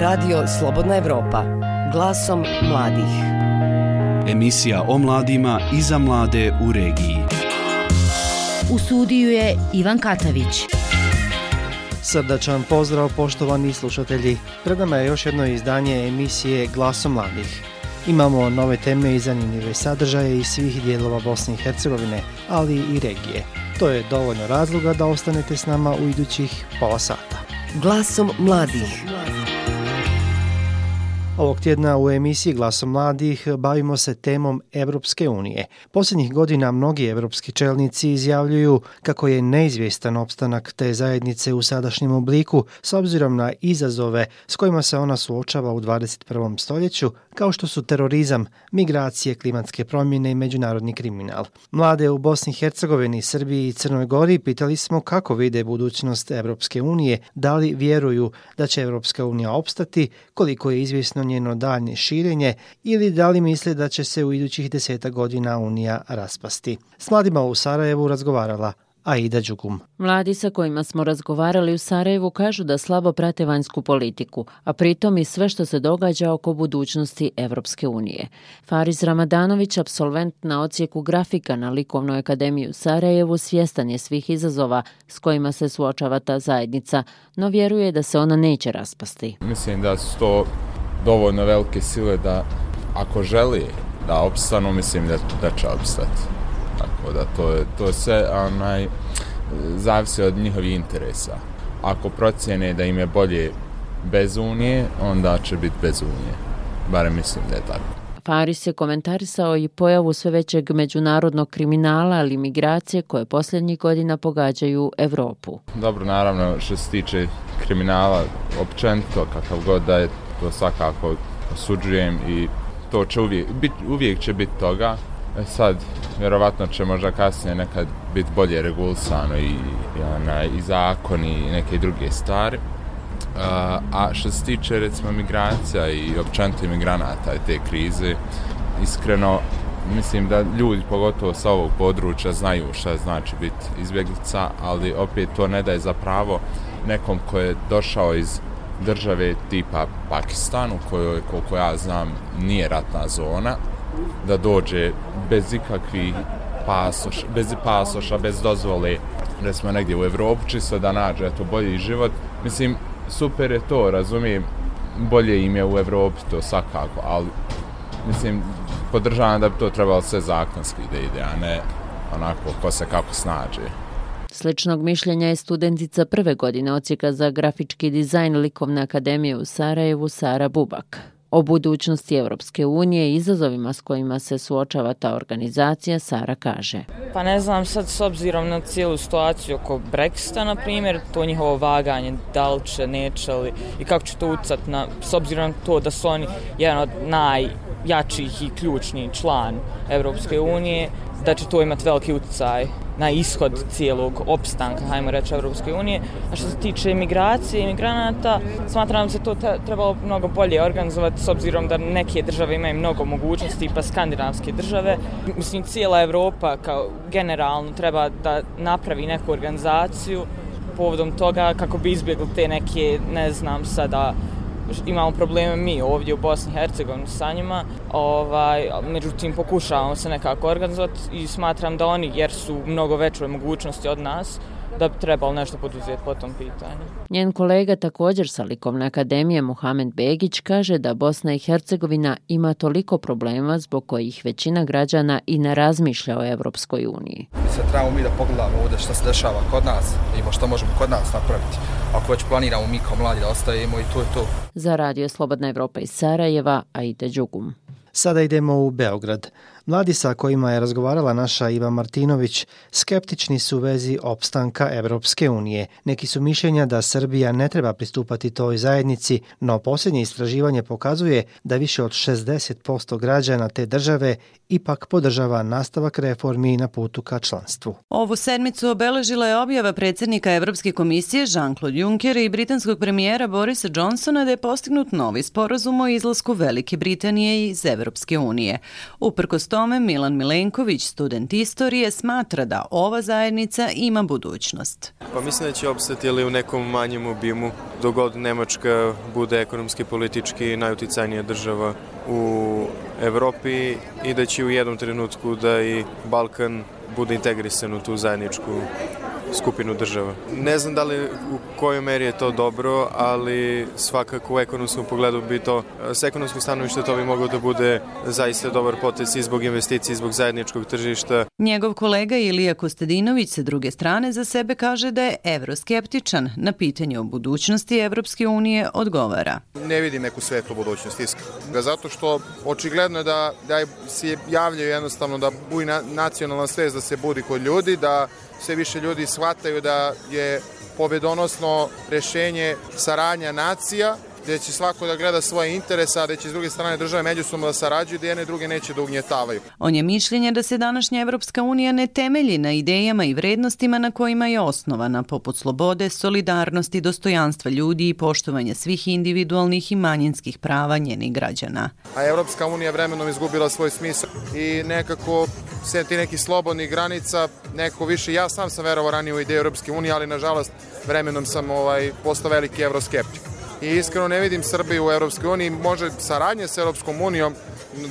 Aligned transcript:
Radio 0.00 0.46
Slobodna 0.58 0.96
Evropa. 0.96 1.44
Glasom 1.92 2.44
mladih. 2.62 3.14
Emisija 4.28 4.82
o 4.88 4.98
mladima 4.98 5.60
i 5.72 5.82
za 5.82 5.98
mlade 5.98 6.52
u 6.62 6.72
regiji. 6.72 7.18
U 8.70 8.78
studiju 8.78 9.30
je 9.30 9.56
Ivan 9.72 9.98
Katavić. 9.98 10.66
Srdačan 12.02 12.62
pozdrav 12.68 13.12
poštovani 13.16 13.72
slušatelji. 13.72 14.38
Pred 14.64 14.78
nama 14.78 14.96
je 14.96 15.06
još 15.06 15.26
jedno 15.26 15.46
izdanje 15.46 16.08
emisije 16.08 16.66
Glasom 16.74 17.12
mladih. 17.12 17.62
Imamo 18.06 18.50
nove 18.50 18.76
teme 18.76 19.14
i 19.14 19.18
zanimljive 19.18 19.74
sadržaje 19.74 20.38
iz 20.38 20.46
svih 20.46 20.82
dijelova 20.82 21.20
Bosne 21.24 21.54
i 21.54 21.56
Hercegovine, 21.56 22.20
ali 22.48 22.74
i 22.74 22.94
regije. 22.94 23.44
To 23.78 23.88
je 23.88 24.04
dovoljno 24.10 24.46
razloga 24.46 24.92
da 24.92 25.06
ostanete 25.06 25.56
s 25.56 25.66
nama 25.66 25.94
u 25.94 26.08
idućih 26.08 26.64
pola 26.80 26.98
sata. 26.98 27.38
Glasom 27.82 28.30
mladih. 28.38 29.04
Ovog 31.38 31.60
tjedna 31.60 31.98
u 31.98 32.10
emisiji 32.10 32.54
Glasom 32.54 32.90
mladih 32.90 33.48
bavimo 33.58 33.96
se 33.96 34.14
temom 34.14 34.62
Evropske 34.72 35.28
unije. 35.28 35.64
Posljednjih 35.90 36.32
godina 36.32 36.72
mnogi 36.72 37.06
evropski 37.06 37.52
čelnici 37.52 38.12
izjavljuju 38.12 38.80
kako 39.02 39.28
je 39.28 39.42
neizvjestan 39.42 40.16
opstanak 40.16 40.72
te 40.72 40.94
zajednice 40.94 41.52
u 41.52 41.62
sadašnjem 41.62 42.12
obliku 42.12 42.64
s 42.82 42.92
obzirom 42.92 43.36
na 43.36 43.52
izazove 43.60 44.26
s 44.46 44.56
kojima 44.56 44.82
se 44.82 44.98
ona 44.98 45.16
suočava 45.16 45.72
u 45.72 45.80
21. 45.80 46.58
stoljeću, 46.58 47.10
kao 47.34 47.52
što 47.52 47.66
su 47.66 47.82
terorizam, 47.82 48.46
migracije, 48.72 49.34
klimatske 49.34 49.84
promjene 49.84 50.30
i 50.30 50.34
međunarodni 50.34 50.92
kriminal. 50.92 51.44
Mlade 51.70 52.10
u 52.10 52.18
Bosni 52.18 52.50
i 52.50 52.56
Hercegovini, 52.56 53.22
Srbiji 53.22 53.68
i 53.68 53.72
Crnoj 53.72 54.06
Gori 54.06 54.38
pitali 54.38 54.76
smo 54.76 55.00
kako 55.00 55.34
vide 55.34 55.64
budućnost 55.64 56.30
Evropske 56.30 56.82
unije, 56.82 57.18
da 57.34 57.54
li 57.54 57.74
vjeruju 57.74 58.32
da 58.56 58.66
će 58.66 58.82
Evropska 58.82 59.26
unija 59.26 59.52
opstati, 59.52 60.08
koliko 60.34 60.70
je 60.70 60.82
izvjesno 60.82 61.23
njeno 61.24 61.54
daljnje 61.54 61.96
širenje 61.96 62.54
ili 62.82 63.10
da 63.10 63.30
li 63.30 63.40
misle 63.40 63.74
da 63.74 63.88
će 63.88 64.04
se 64.04 64.24
u 64.24 64.32
idućih 64.32 64.70
deseta 64.70 65.10
godina 65.10 65.58
Unija 65.58 66.02
raspasti. 66.08 66.76
S 66.98 67.10
mladima 67.10 67.42
u 67.42 67.54
Sarajevu 67.54 68.08
razgovarala 68.08 68.72
Aida 69.04 69.40
Đugum. 69.40 69.80
Mladi 69.98 70.34
sa 70.34 70.50
kojima 70.50 70.84
smo 70.84 71.04
razgovarali 71.04 71.74
u 71.74 71.78
Sarajevu 71.78 72.30
kažu 72.30 72.64
da 72.64 72.78
slabo 72.78 73.12
prate 73.12 73.44
vanjsku 73.44 73.82
politiku, 73.82 74.46
a 74.64 74.72
pritom 74.72 75.18
i 75.18 75.24
sve 75.24 75.48
što 75.48 75.64
se 75.64 75.80
događa 75.80 76.32
oko 76.32 76.52
budućnosti 76.52 77.30
Evropske 77.36 77.88
unije. 77.88 78.28
Fariz 78.66 79.02
Ramadanović, 79.02 79.78
absolvent 79.78 80.34
na 80.42 80.62
ocijeku 80.62 81.02
grafika 81.02 81.56
na 81.56 81.70
Likovnoj 81.70 82.18
akademiji 82.18 82.68
u 82.68 82.72
Sarajevu, 82.72 83.38
svjestan 83.38 83.90
je 83.90 83.98
svih 83.98 84.30
izazova 84.30 84.82
s 85.08 85.18
kojima 85.18 85.52
se 85.52 85.68
suočava 85.68 86.18
ta 86.18 86.38
zajednica, 86.38 87.02
no 87.36 87.48
vjeruje 87.48 87.92
da 87.92 88.02
se 88.02 88.18
ona 88.18 88.36
neće 88.36 88.72
raspasti. 88.72 89.36
Mislim 89.40 89.82
da 89.82 89.96
su 89.96 90.18
to 90.18 90.46
dovoljno 91.04 91.44
velike 91.44 91.80
sile 91.80 92.16
da 92.16 92.44
ako 92.94 93.22
želi 93.22 93.66
da 94.06 94.20
opstanu, 94.20 94.72
mislim 94.72 95.08
da, 95.08 95.16
da 95.40 95.50
će 95.56 95.68
opstati. 95.68 96.22
Tako 96.78 97.12
da 97.12 97.24
to 97.36 97.50
je, 97.52 97.64
to 97.78 97.92
sve 97.92 98.28
onaj, 98.30 98.88
zavisi 99.76 100.22
od 100.22 100.36
njihovih 100.36 100.74
interesa. 100.74 101.36
Ako 101.82 102.08
procijene 102.08 102.74
da 102.74 102.84
im 102.84 102.98
je 102.98 103.06
bolje 103.06 103.52
bez 104.10 104.36
unije, 104.36 104.86
onda 105.02 105.38
će 105.38 105.56
biti 105.56 105.76
bez 105.82 106.02
unije. 106.02 106.34
Bare 106.92 107.10
mislim 107.10 107.44
da 107.50 107.56
je 107.56 107.62
tako. 107.66 108.04
Faris 108.26 108.66
je 108.66 108.72
komentarisao 108.72 109.56
i 109.56 109.68
pojavu 109.68 110.12
sve 110.12 110.30
većeg 110.30 110.70
međunarodnog 110.70 111.50
kriminala 111.50 112.16
ali 112.16 112.36
migracije 112.36 113.02
koje 113.02 113.24
posljednjih 113.24 113.78
godina 113.78 114.16
pogađaju 114.16 114.92
Evropu. 114.98 115.58
Dobro, 115.74 116.04
naravno, 116.04 116.60
što 116.60 116.76
se 116.76 116.90
tiče 116.90 117.26
kriminala, 117.66 118.22
općenito, 118.60 119.26
kakav 119.32 119.58
god 119.66 119.82
da 119.82 119.96
je 119.96 120.08
to 120.44 120.50
svakako 120.50 121.14
osuđujem 121.52 122.18
i 122.28 122.48
to 122.90 123.04
će 123.04 123.20
uvijek, 123.20 123.46
bit, 123.60 123.72
uvijek 123.88 124.18
će 124.18 124.32
biti 124.32 124.52
toga. 124.60 124.96
E 125.38 125.44
sad, 125.44 125.76
vjerovatno 126.20 126.66
će 126.66 126.84
možda 126.84 127.10
kasnije 127.10 127.54
nekad 127.54 127.86
biti 128.14 128.30
bolje 128.36 128.62
regulsano 128.62 129.36
i, 129.38 129.50
i, 129.98 130.02
ona, 130.16 130.44
i 130.44 130.60
zakon 130.60 131.24
i 131.24 131.50
neke 131.50 131.78
druge 131.78 132.10
stvari. 132.10 132.58
A, 133.38 133.80
a 133.92 134.14
što 134.14 134.30
se 134.30 134.44
tiče 134.44 134.78
recimo 134.78 135.12
migracija 135.12 135.90
i 135.90 136.18
općenito 136.20 136.64
imigranata 136.64 137.34
i 137.34 137.46
te 137.46 137.58
krize, 137.68 138.14
iskreno 138.82 139.40
mislim 139.96 140.28
da 140.28 140.44
ljudi 140.58 140.82
pogotovo 140.88 141.34
sa 141.34 141.50
ovog 141.50 141.70
područja 141.78 142.32
znaju 142.32 142.64
šta 142.72 142.96
znači 142.96 143.36
biti 143.40 143.80
izbjeglica, 143.82 144.50
ali 144.62 144.92
opet 144.92 145.28
to 145.36 145.48
ne 145.48 145.62
daje 145.62 145.78
za 145.78 145.92
pravo 145.92 146.40
nekom 146.86 147.18
ko 147.30 147.38
je 147.38 147.54
došao 147.70 148.14
iz 148.14 148.40
države 148.80 149.34
tipa 149.50 149.86
Pakistan, 150.08 150.72
u 150.72 150.90
kojoj, 150.90 151.20
koliko 151.30 151.56
ja 151.56 151.76
znam, 151.76 152.12
nije 152.40 152.68
ratna 152.68 153.08
zona, 153.08 153.56
da 154.26 154.36
dođe 154.36 154.92
bez 155.30 155.52
ikakvih 155.52 156.14
pasoš, 156.66 157.24
bez 157.34 157.54
pasoša, 157.64 158.18
bez 158.18 158.42
dozvole, 158.42 158.96
recimo 159.42 159.72
negdje 159.72 159.96
u 159.96 160.04
Evropu, 160.04 160.40
čisto 160.46 160.78
da 160.78 160.92
nađe 160.92 161.30
to 161.30 161.44
bolji 161.44 161.78
život. 161.78 162.12
Mislim, 162.44 162.76
super 163.08 163.50
je 163.50 163.60
to, 163.68 163.90
razumijem, 163.90 164.44
bolje 164.98 165.44
im 165.44 165.56
je 165.56 165.64
u 165.64 165.78
Evropi, 165.78 166.20
to 166.30 166.42
svakako, 166.42 167.00
ali 167.04 167.26
mislim, 168.06 168.42
podržavam 168.92 169.40
da 169.40 169.48
bi 169.48 169.58
to 169.58 169.70
trebalo 169.70 170.02
sve 170.02 170.20
zakonski 170.20 170.82
da 170.92 170.98
ide, 170.98 171.22
a 171.22 171.36
ne 171.40 171.60
onako 172.14 172.50
ko 172.62 172.70
se 172.70 172.86
kako 172.90 173.14
snađe. 173.14 173.83
Sličnog 174.34 174.82
mišljenja 174.82 175.26
je 175.26 175.36
studentica 175.36 176.04
prve 176.04 176.34
godine 176.34 176.72
ocijeka 176.72 177.12
za 177.12 177.30
grafički 177.30 177.90
dizajn 177.90 178.36
Likovne 178.36 178.82
akademije 178.82 179.36
u 179.36 179.44
Sarajevu, 179.44 180.08
Sara 180.08 180.48
Bubak. 180.48 181.00
O 181.30 181.42
budućnosti 181.42 182.16
Evropske 182.16 182.66
unije 182.66 183.10
i 183.10 183.14
izazovima 183.14 183.72
s 183.72 183.80
kojima 183.80 184.18
se 184.18 184.38
suočava 184.38 184.94
ta 184.94 185.14
organizacija, 185.14 185.98
Sara 185.98 186.34
kaže. 186.34 186.84
Pa 187.12 187.22
ne 187.22 187.40
znam 187.40 187.64
sad 187.64 187.88
s 187.88 188.00
obzirom 188.00 188.48
na 188.48 188.60
cijelu 188.60 188.96
situaciju 188.96 189.56
oko 189.56 189.80
Brexita, 189.92 190.44
na 190.44 190.54
primjer, 190.54 191.00
to 191.12 191.24
njihovo 191.24 191.56
vaganje, 191.56 192.12
da 192.34 192.54
li 192.54 192.60
će, 192.64 192.86
neće 192.86 193.32
li 193.32 193.52
i 193.80 193.84
kako 193.84 194.06
će 194.06 194.16
to 194.16 194.32
ucat 194.32 194.66
na, 194.66 194.86
s 195.02 195.14
obzirom 195.14 195.50
na 195.50 195.56
to 195.66 195.80
da 195.80 195.90
su 195.90 196.08
oni 196.08 196.26
jedan 196.58 196.78
od 196.78 196.88
najjačih 197.06 198.42
i 198.42 198.50
ključni 198.58 199.10
član 199.12 199.54
Evropske 199.90 200.40
unije, 200.40 200.90
da 201.26 201.34
će 201.34 201.48
to 201.48 201.62
imati 201.62 201.84
veliki 201.84 202.12
utjecaj 202.12 202.66
na 202.98 203.10
ishod 203.10 203.64
cijelog 203.70 204.22
opstanka, 204.26 204.84
hajmo 204.90 205.10
reći, 205.10 205.34
Evropske 205.34 205.74
unije. 205.74 206.00
A 206.32 206.36
što 206.36 206.48
se 206.48 206.56
tiče 206.56 206.90
imigracije 206.90 207.60
i 207.60 207.64
imigranata, 207.64 208.40
smatram 208.68 209.08
se 209.08 209.18
to 209.18 209.34
trebalo 209.66 209.96
mnogo 210.04 210.28
bolje 210.28 210.62
organizovati 210.62 211.22
s 211.22 211.28
obzirom 211.28 211.68
da 211.68 211.76
neke 211.76 212.22
države 212.22 212.54
imaju 212.54 212.74
mnogo 212.74 213.04
mogućnosti, 213.04 213.70
pa 213.74 213.82
skandinavske 213.82 214.52
države. 214.52 214.96
Mislim, 215.36 215.62
cijela 215.62 216.02
Evropa 216.02 216.56
kao 216.56 216.88
generalno 217.10 217.72
treba 217.72 218.08
da 218.08 218.40
napravi 218.58 219.06
neku 219.06 219.32
organizaciju 219.32 220.22
povodom 220.76 221.12
toga 221.12 221.54
kako 221.56 221.78
bi 221.78 221.92
izbjegli 221.92 222.26
te 222.34 222.48
neke, 222.48 222.98
ne 223.14 223.32
znam 223.32 223.64
sada, 223.64 224.14
imamo 224.86 225.10
probleme 225.10 225.56
mi 225.56 225.82
ovdje 225.82 226.14
u 226.14 226.16
Bosni 226.16 226.52
i 226.52 226.54
Hercegovini 226.54 227.06
sa 227.06 227.32
njima, 227.32 227.64
ovaj, 227.92 228.70
međutim 228.88 229.32
pokušavamo 229.32 229.96
se 229.96 230.08
nekako 230.08 230.48
organizovati 230.48 231.00
i 231.12 231.26
smatram 231.26 231.76
da 231.76 231.86
oni, 231.86 232.12
jer 232.14 232.32
su 232.32 232.56
mnogo 232.66 232.96
veće 232.96 233.26
mogućnosti 233.28 233.88
od 233.88 233.98
nas, 233.98 234.40
da 234.78 234.88
bi 234.88 234.94
trebalo 235.00 235.32
nešto 235.32 235.58
poduzeti 235.58 236.02
po 236.04 236.14
tom 236.14 236.34
pitanju. 236.38 236.84
Njen 237.10 237.32
kolega 237.32 237.76
također 237.76 238.28
sa 238.28 238.42
Likovne 238.42 238.86
akademije 238.86 239.42
Mohamed 239.42 239.94
Begić 239.94 240.40
kaže 240.40 240.78
da 240.78 240.94
Bosna 240.94 241.34
i 241.34 241.38
Hercegovina 241.38 242.16
ima 242.28 242.54
toliko 242.54 242.98
problema 242.98 243.58
zbog 243.58 243.86
kojih 243.86 244.20
većina 244.24 244.64
građana 244.64 245.20
i 245.26 245.38
ne 245.38 245.54
razmišlja 245.54 246.18
o 246.18 246.24
Evropskoj 246.24 246.86
uniji. 246.86 247.26
Mislim, 247.44 247.66
trebamo 247.70 247.90
mi 247.96 248.02
da 248.02 248.10
pogledamo 248.18 248.62
ovdje 248.62 248.78
što 248.78 248.94
se 248.94 249.04
dešava 249.04 249.40
kod 249.50 249.64
nas 249.64 249.94
i 250.18 250.32
što 250.32 250.46
možemo 250.46 250.70
kod 250.78 250.90
nas 250.90 251.12
napraviti. 251.12 251.58
Ako 251.94 252.12
već 252.12 252.24
planiramo 252.28 252.66
mi 252.66 252.78
kao 252.78 252.96
mladi 252.96 253.20
da 253.20 253.28
ostajemo 253.28 253.80
i 253.80 253.92
to 253.92 254.00
je 254.00 254.06
to. 254.14 254.26
Za 254.54 254.76
radio 254.76 255.08
Slobodna 255.08 255.48
Evropa 255.48 255.80
iz 255.80 255.90
Sarajeva, 255.90 256.62
Aida 256.72 257.06
Đugum. 257.08 257.54
Sada 257.92 258.22
idemo 258.22 258.54
u 258.54 258.70
Beograd. 258.70 259.30
Mladi 259.66 259.94
sa 259.94 260.14
kojima 260.14 260.52
je 260.52 260.60
razgovarala 260.60 261.12
naša 261.12 261.50
Iva 261.50 261.70
Martinović 261.70 262.46
skeptični 262.70 263.38
su 263.38 263.56
u 263.56 263.60
vezi 263.60 263.98
opstanka 264.02 264.68
Evropske 264.72 265.30
unije. 265.30 265.66
Neki 265.84 266.06
su 266.06 266.20
mišljenja 266.20 266.66
da 266.66 266.82
Srbija 266.82 267.32
ne 267.32 267.48
treba 267.48 267.72
pristupati 267.72 268.30
toj 268.30 268.58
zajednici, 268.58 269.20
no 269.40 269.58
posljednje 269.58 270.02
istraživanje 270.02 270.62
pokazuje 270.62 271.22
da 271.44 271.56
više 271.56 271.82
od 271.82 271.90
60% 271.90 272.98
građana 272.98 273.48
te 273.48 273.66
države 273.66 274.16
ipak 274.48 274.86
podržava 274.86 275.42
nastavak 275.42 275.98
reformi 275.98 276.56
na 276.56 276.68
putu 276.68 277.02
ka 277.02 277.18
članstvu. 277.18 277.74
Ovu 277.88 278.16
sedmicu 278.16 278.68
obeležila 278.68 279.26
je 279.26 279.36
objava 279.36 279.72
predsjednika 279.72 280.34
Evropske 280.34 280.72
komisije 280.72 281.26
Jean-Claude 281.26 281.78
Juncker 281.78 282.16
i 282.16 282.28
britanskog 282.28 282.78
premijera 282.78 283.26
Borisa 283.26 283.68
Johnsona 283.74 284.24
da 284.24 284.30
je 284.30 284.36
postignut 284.36 284.92
novi 284.92 285.22
sporazum 285.22 285.80
o 285.80 285.88
izlasku 285.88 286.32
Velike 286.32 286.76
Britanije 286.76 287.48
iz 287.48 287.64
Evropske 287.64 288.18
unije. 288.18 288.58
Uprkos 289.00 289.48
tome 289.54 289.80
Milan 289.80 290.16
Milenković, 290.16 290.84
student 290.84 291.32
istorije, 291.32 291.90
smatra 291.90 292.44
da 292.44 292.64
ova 292.70 293.02
zajednica 293.02 293.68
ima 293.74 294.02
budućnost. 294.02 294.92
Pa 295.12 295.20
mislim 295.20 295.48
da 295.48 295.52
će 295.52 295.68
obstati 295.68 296.06
ili 296.06 296.24
u 296.24 296.30
nekom 296.30 296.70
manjem 296.70 297.06
obimu, 297.06 297.50
dogod 297.82 298.16
Nemačka 298.16 298.94
bude 299.14 299.40
ekonomski, 299.40 299.84
politički 299.84 300.56
najuticajnija 300.56 301.22
država 301.22 301.74
u 302.08 302.64
Evropi 303.02 303.76
i 304.04 304.14
da 304.14 304.26
će 304.26 304.44
u 304.44 304.50
jednom 304.50 304.76
trenutku 304.76 305.36
da 305.36 305.62
i 305.62 305.84
Balkan 306.04 306.64
bude 306.96 307.14
integrisan 307.14 307.74
u 307.74 307.80
tu 307.80 307.96
zajedničku 307.96 308.60
skupinu 309.32 309.74
država. 309.74 310.14
Ne 310.32 310.58
znam 310.58 310.74
da 310.74 310.82
li 310.82 311.04
u 311.04 311.38
kojoj 311.60 311.80
meri 311.80 312.04
je 312.04 312.18
to 312.18 312.30
dobro, 312.30 312.88
ali 312.92 313.66
svakako 313.76 314.34
u 314.34 314.40
ekonomskom 314.40 314.84
pogledu 314.84 315.22
bi 315.28 315.38
to, 315.38 315.62
s 315.92 316.02
ekonomskog 316.02 316.42
stanovišta 316.42 316.82
to 316.82 316.96
bi 316.96 317.04
moglo 317.04 317.28
da 317.28 317.38
bude 317.38 317.80
zaista 318.06 318.50
dobar 318.50 318.74
potez 318.80 319.16
i 319.16 319.22
zbog 319.22 319.44
investicije 319.44 319.92
i 319.92 319.96
zbog 319.96 320.12
zajedničkog 320.12 320.64
tržišta. 320.66 321.24
Njegov 321.38 321.74
kolega 321.74 322.16
Ilija 322.16 322.54
Kostadinović 322.54 323.30
sa 323.30 323.42
druge 323.42 323.70
strane 323.70 324.12
za 324.12 324.24
sebe 324.24 324.54
kaže 324.54 324.90
da 324.90 325.02
je 325.02 325.16
evroskeptičan. 325.24 326.30
Na 326.36 326.52
pitanje 326.52 326.98
o 326.98 327.02
budućnosti 327.02 327.78
Evropske 327.78 328.26
unije 328.26 328.68
odgovara. 328.74 329.40
Ne 329.66 329.80
vidim 329.80 330.02
neku 330.02 330.20
svetlu 330.20 330.56
budućnost, 330.56 331.00
iskreno. 331.00 331.62
Zato 331.62 331.88
što 331.88 332.20
očigledno 332.44 332.98
je 332.98 333.04
da, 333.04 333.32
da 333.48 333.66
se 333.88 334.16
javljaju 334.30 334.68
jednostavno 334.68 335.18
da 335.18 335.30
buji 335.50 335.66
nacionalna 335.94 336.46
svest 336.46 336.74
da 336.74 336.80
se 336.80 336.96
budi 336.96 337.22
kod 337.22 337.42
ljudi, 337.42 337.76
da 337.76 338.08
sve 338.40 338.54
više 338.54 338.80
ljudi 338.80 339.06
shvataju 339.06 339.60
da 339.60 339.92
je 340.10 340.40
pobedonosno 340.76 341.68
rešenje 341.90 342.56
saradnja 342.76 343.32
nacija, 343.32 343.96
gdje 344.24 344.38
će 344.38 344.52
svako 344.52 344.86
da 344.86 344.96
gleda 344.96 345.20
svoje 345.20 345.54
interese, 345.54 346.00
a 346.00 346.04
gdje 346.04 346.16
će 346.16 346.28
s 346.28 346.32
druge 346.32 346.50
strane 346.50 346.76
države 346.76 347.02
međusobno 347.02 347.46
da 347.46 347.52
sarađuju, 347.52 347.98
da 347.98 348.06
jedne 348.06 348.24
druge 348.24 348.48
neće 348.48 348.74
da 348.74 348.82
ugnjetavaju. 348.82 349.40
On 349.58 349.74
je 349.74 349.82
mišljenje 349.82 350.32
da 350.32 350.42
se 350.42 350.58
današnja 350.58 351.00
Evropska 351.00 351.42
unija 351.42 351.72
ne 351.72 351.86
temelji 351.86 352.38
na 352.38 352.52
idejama 352.52 353.04
i 353.04 353.14
vrednostima 353.14 353.78
na 353.78 353.90
kojima 353.90 354.26
je 354.26 354.40
osnovana, 354.40 355.02
poput 355.02 355.36
slobode, 355.36 355.90
solidarnosti, 355.90 356.80
dostojanstva 356.80 357.50
ljudi 357.50 357.88
i 357.88 357.94
poštovanja 357.94 358.54
svih 358.54 358.88
individualnih 358.88 359.72
i 359.72 359.76
manjinskih 359.76 360.38
prava 360.38 360.78
njenih 360.78 361.12
građana. 361.12 361.70
A 361.96 362.06
Evropska 362.06 362.46
unija 362.46 362.70
vremenom 362.70 363.08
izgubila 363.08 363.48
svoj 363.48 363.70
smisao 363.70 364.10
i 364.36 364.62
nekako 364.62 365.26
se 365.64 365.84
ti 365.84 365.96
neki 365.96 366.18
slobodnih 366.18 366.70
granica, 366.70 367.28
neko 367.54 367.86
više, 367.86 368.12
ja 368.12 368.28
sam 368.28 368.50
sam 368.50 368.64
verovao 368.64 368.90
ranije 368.90 369.14
u 369.14 369.20
ideju 369.20 369.38
Europske 369.38 369.72
unije, 369.72 369.92
ali 369.92 370.06
nažalost 370.06 370.52
vremenom 370.86 371.26
sam 371.26 371.50
ovaj, 371.50 371.92
postao 372.04 372.30
veliki 372.30 372.62
evroskeptik. 372.62 373.33
I 373.64 373.76
iskreno 373.76 374.08
ne 374.08 374.20
vidim 374.20 374.42
Srbiju 374.42 374.86
u 374.86 374.92
Europskoj 374.92 375.30
uniji, 375.30 375.50
može 375.50 375.90
saradnje 375.98 376.48
sa 376.48 376.60
Europskom 376.60 377.00
unijom, 377.00 377.34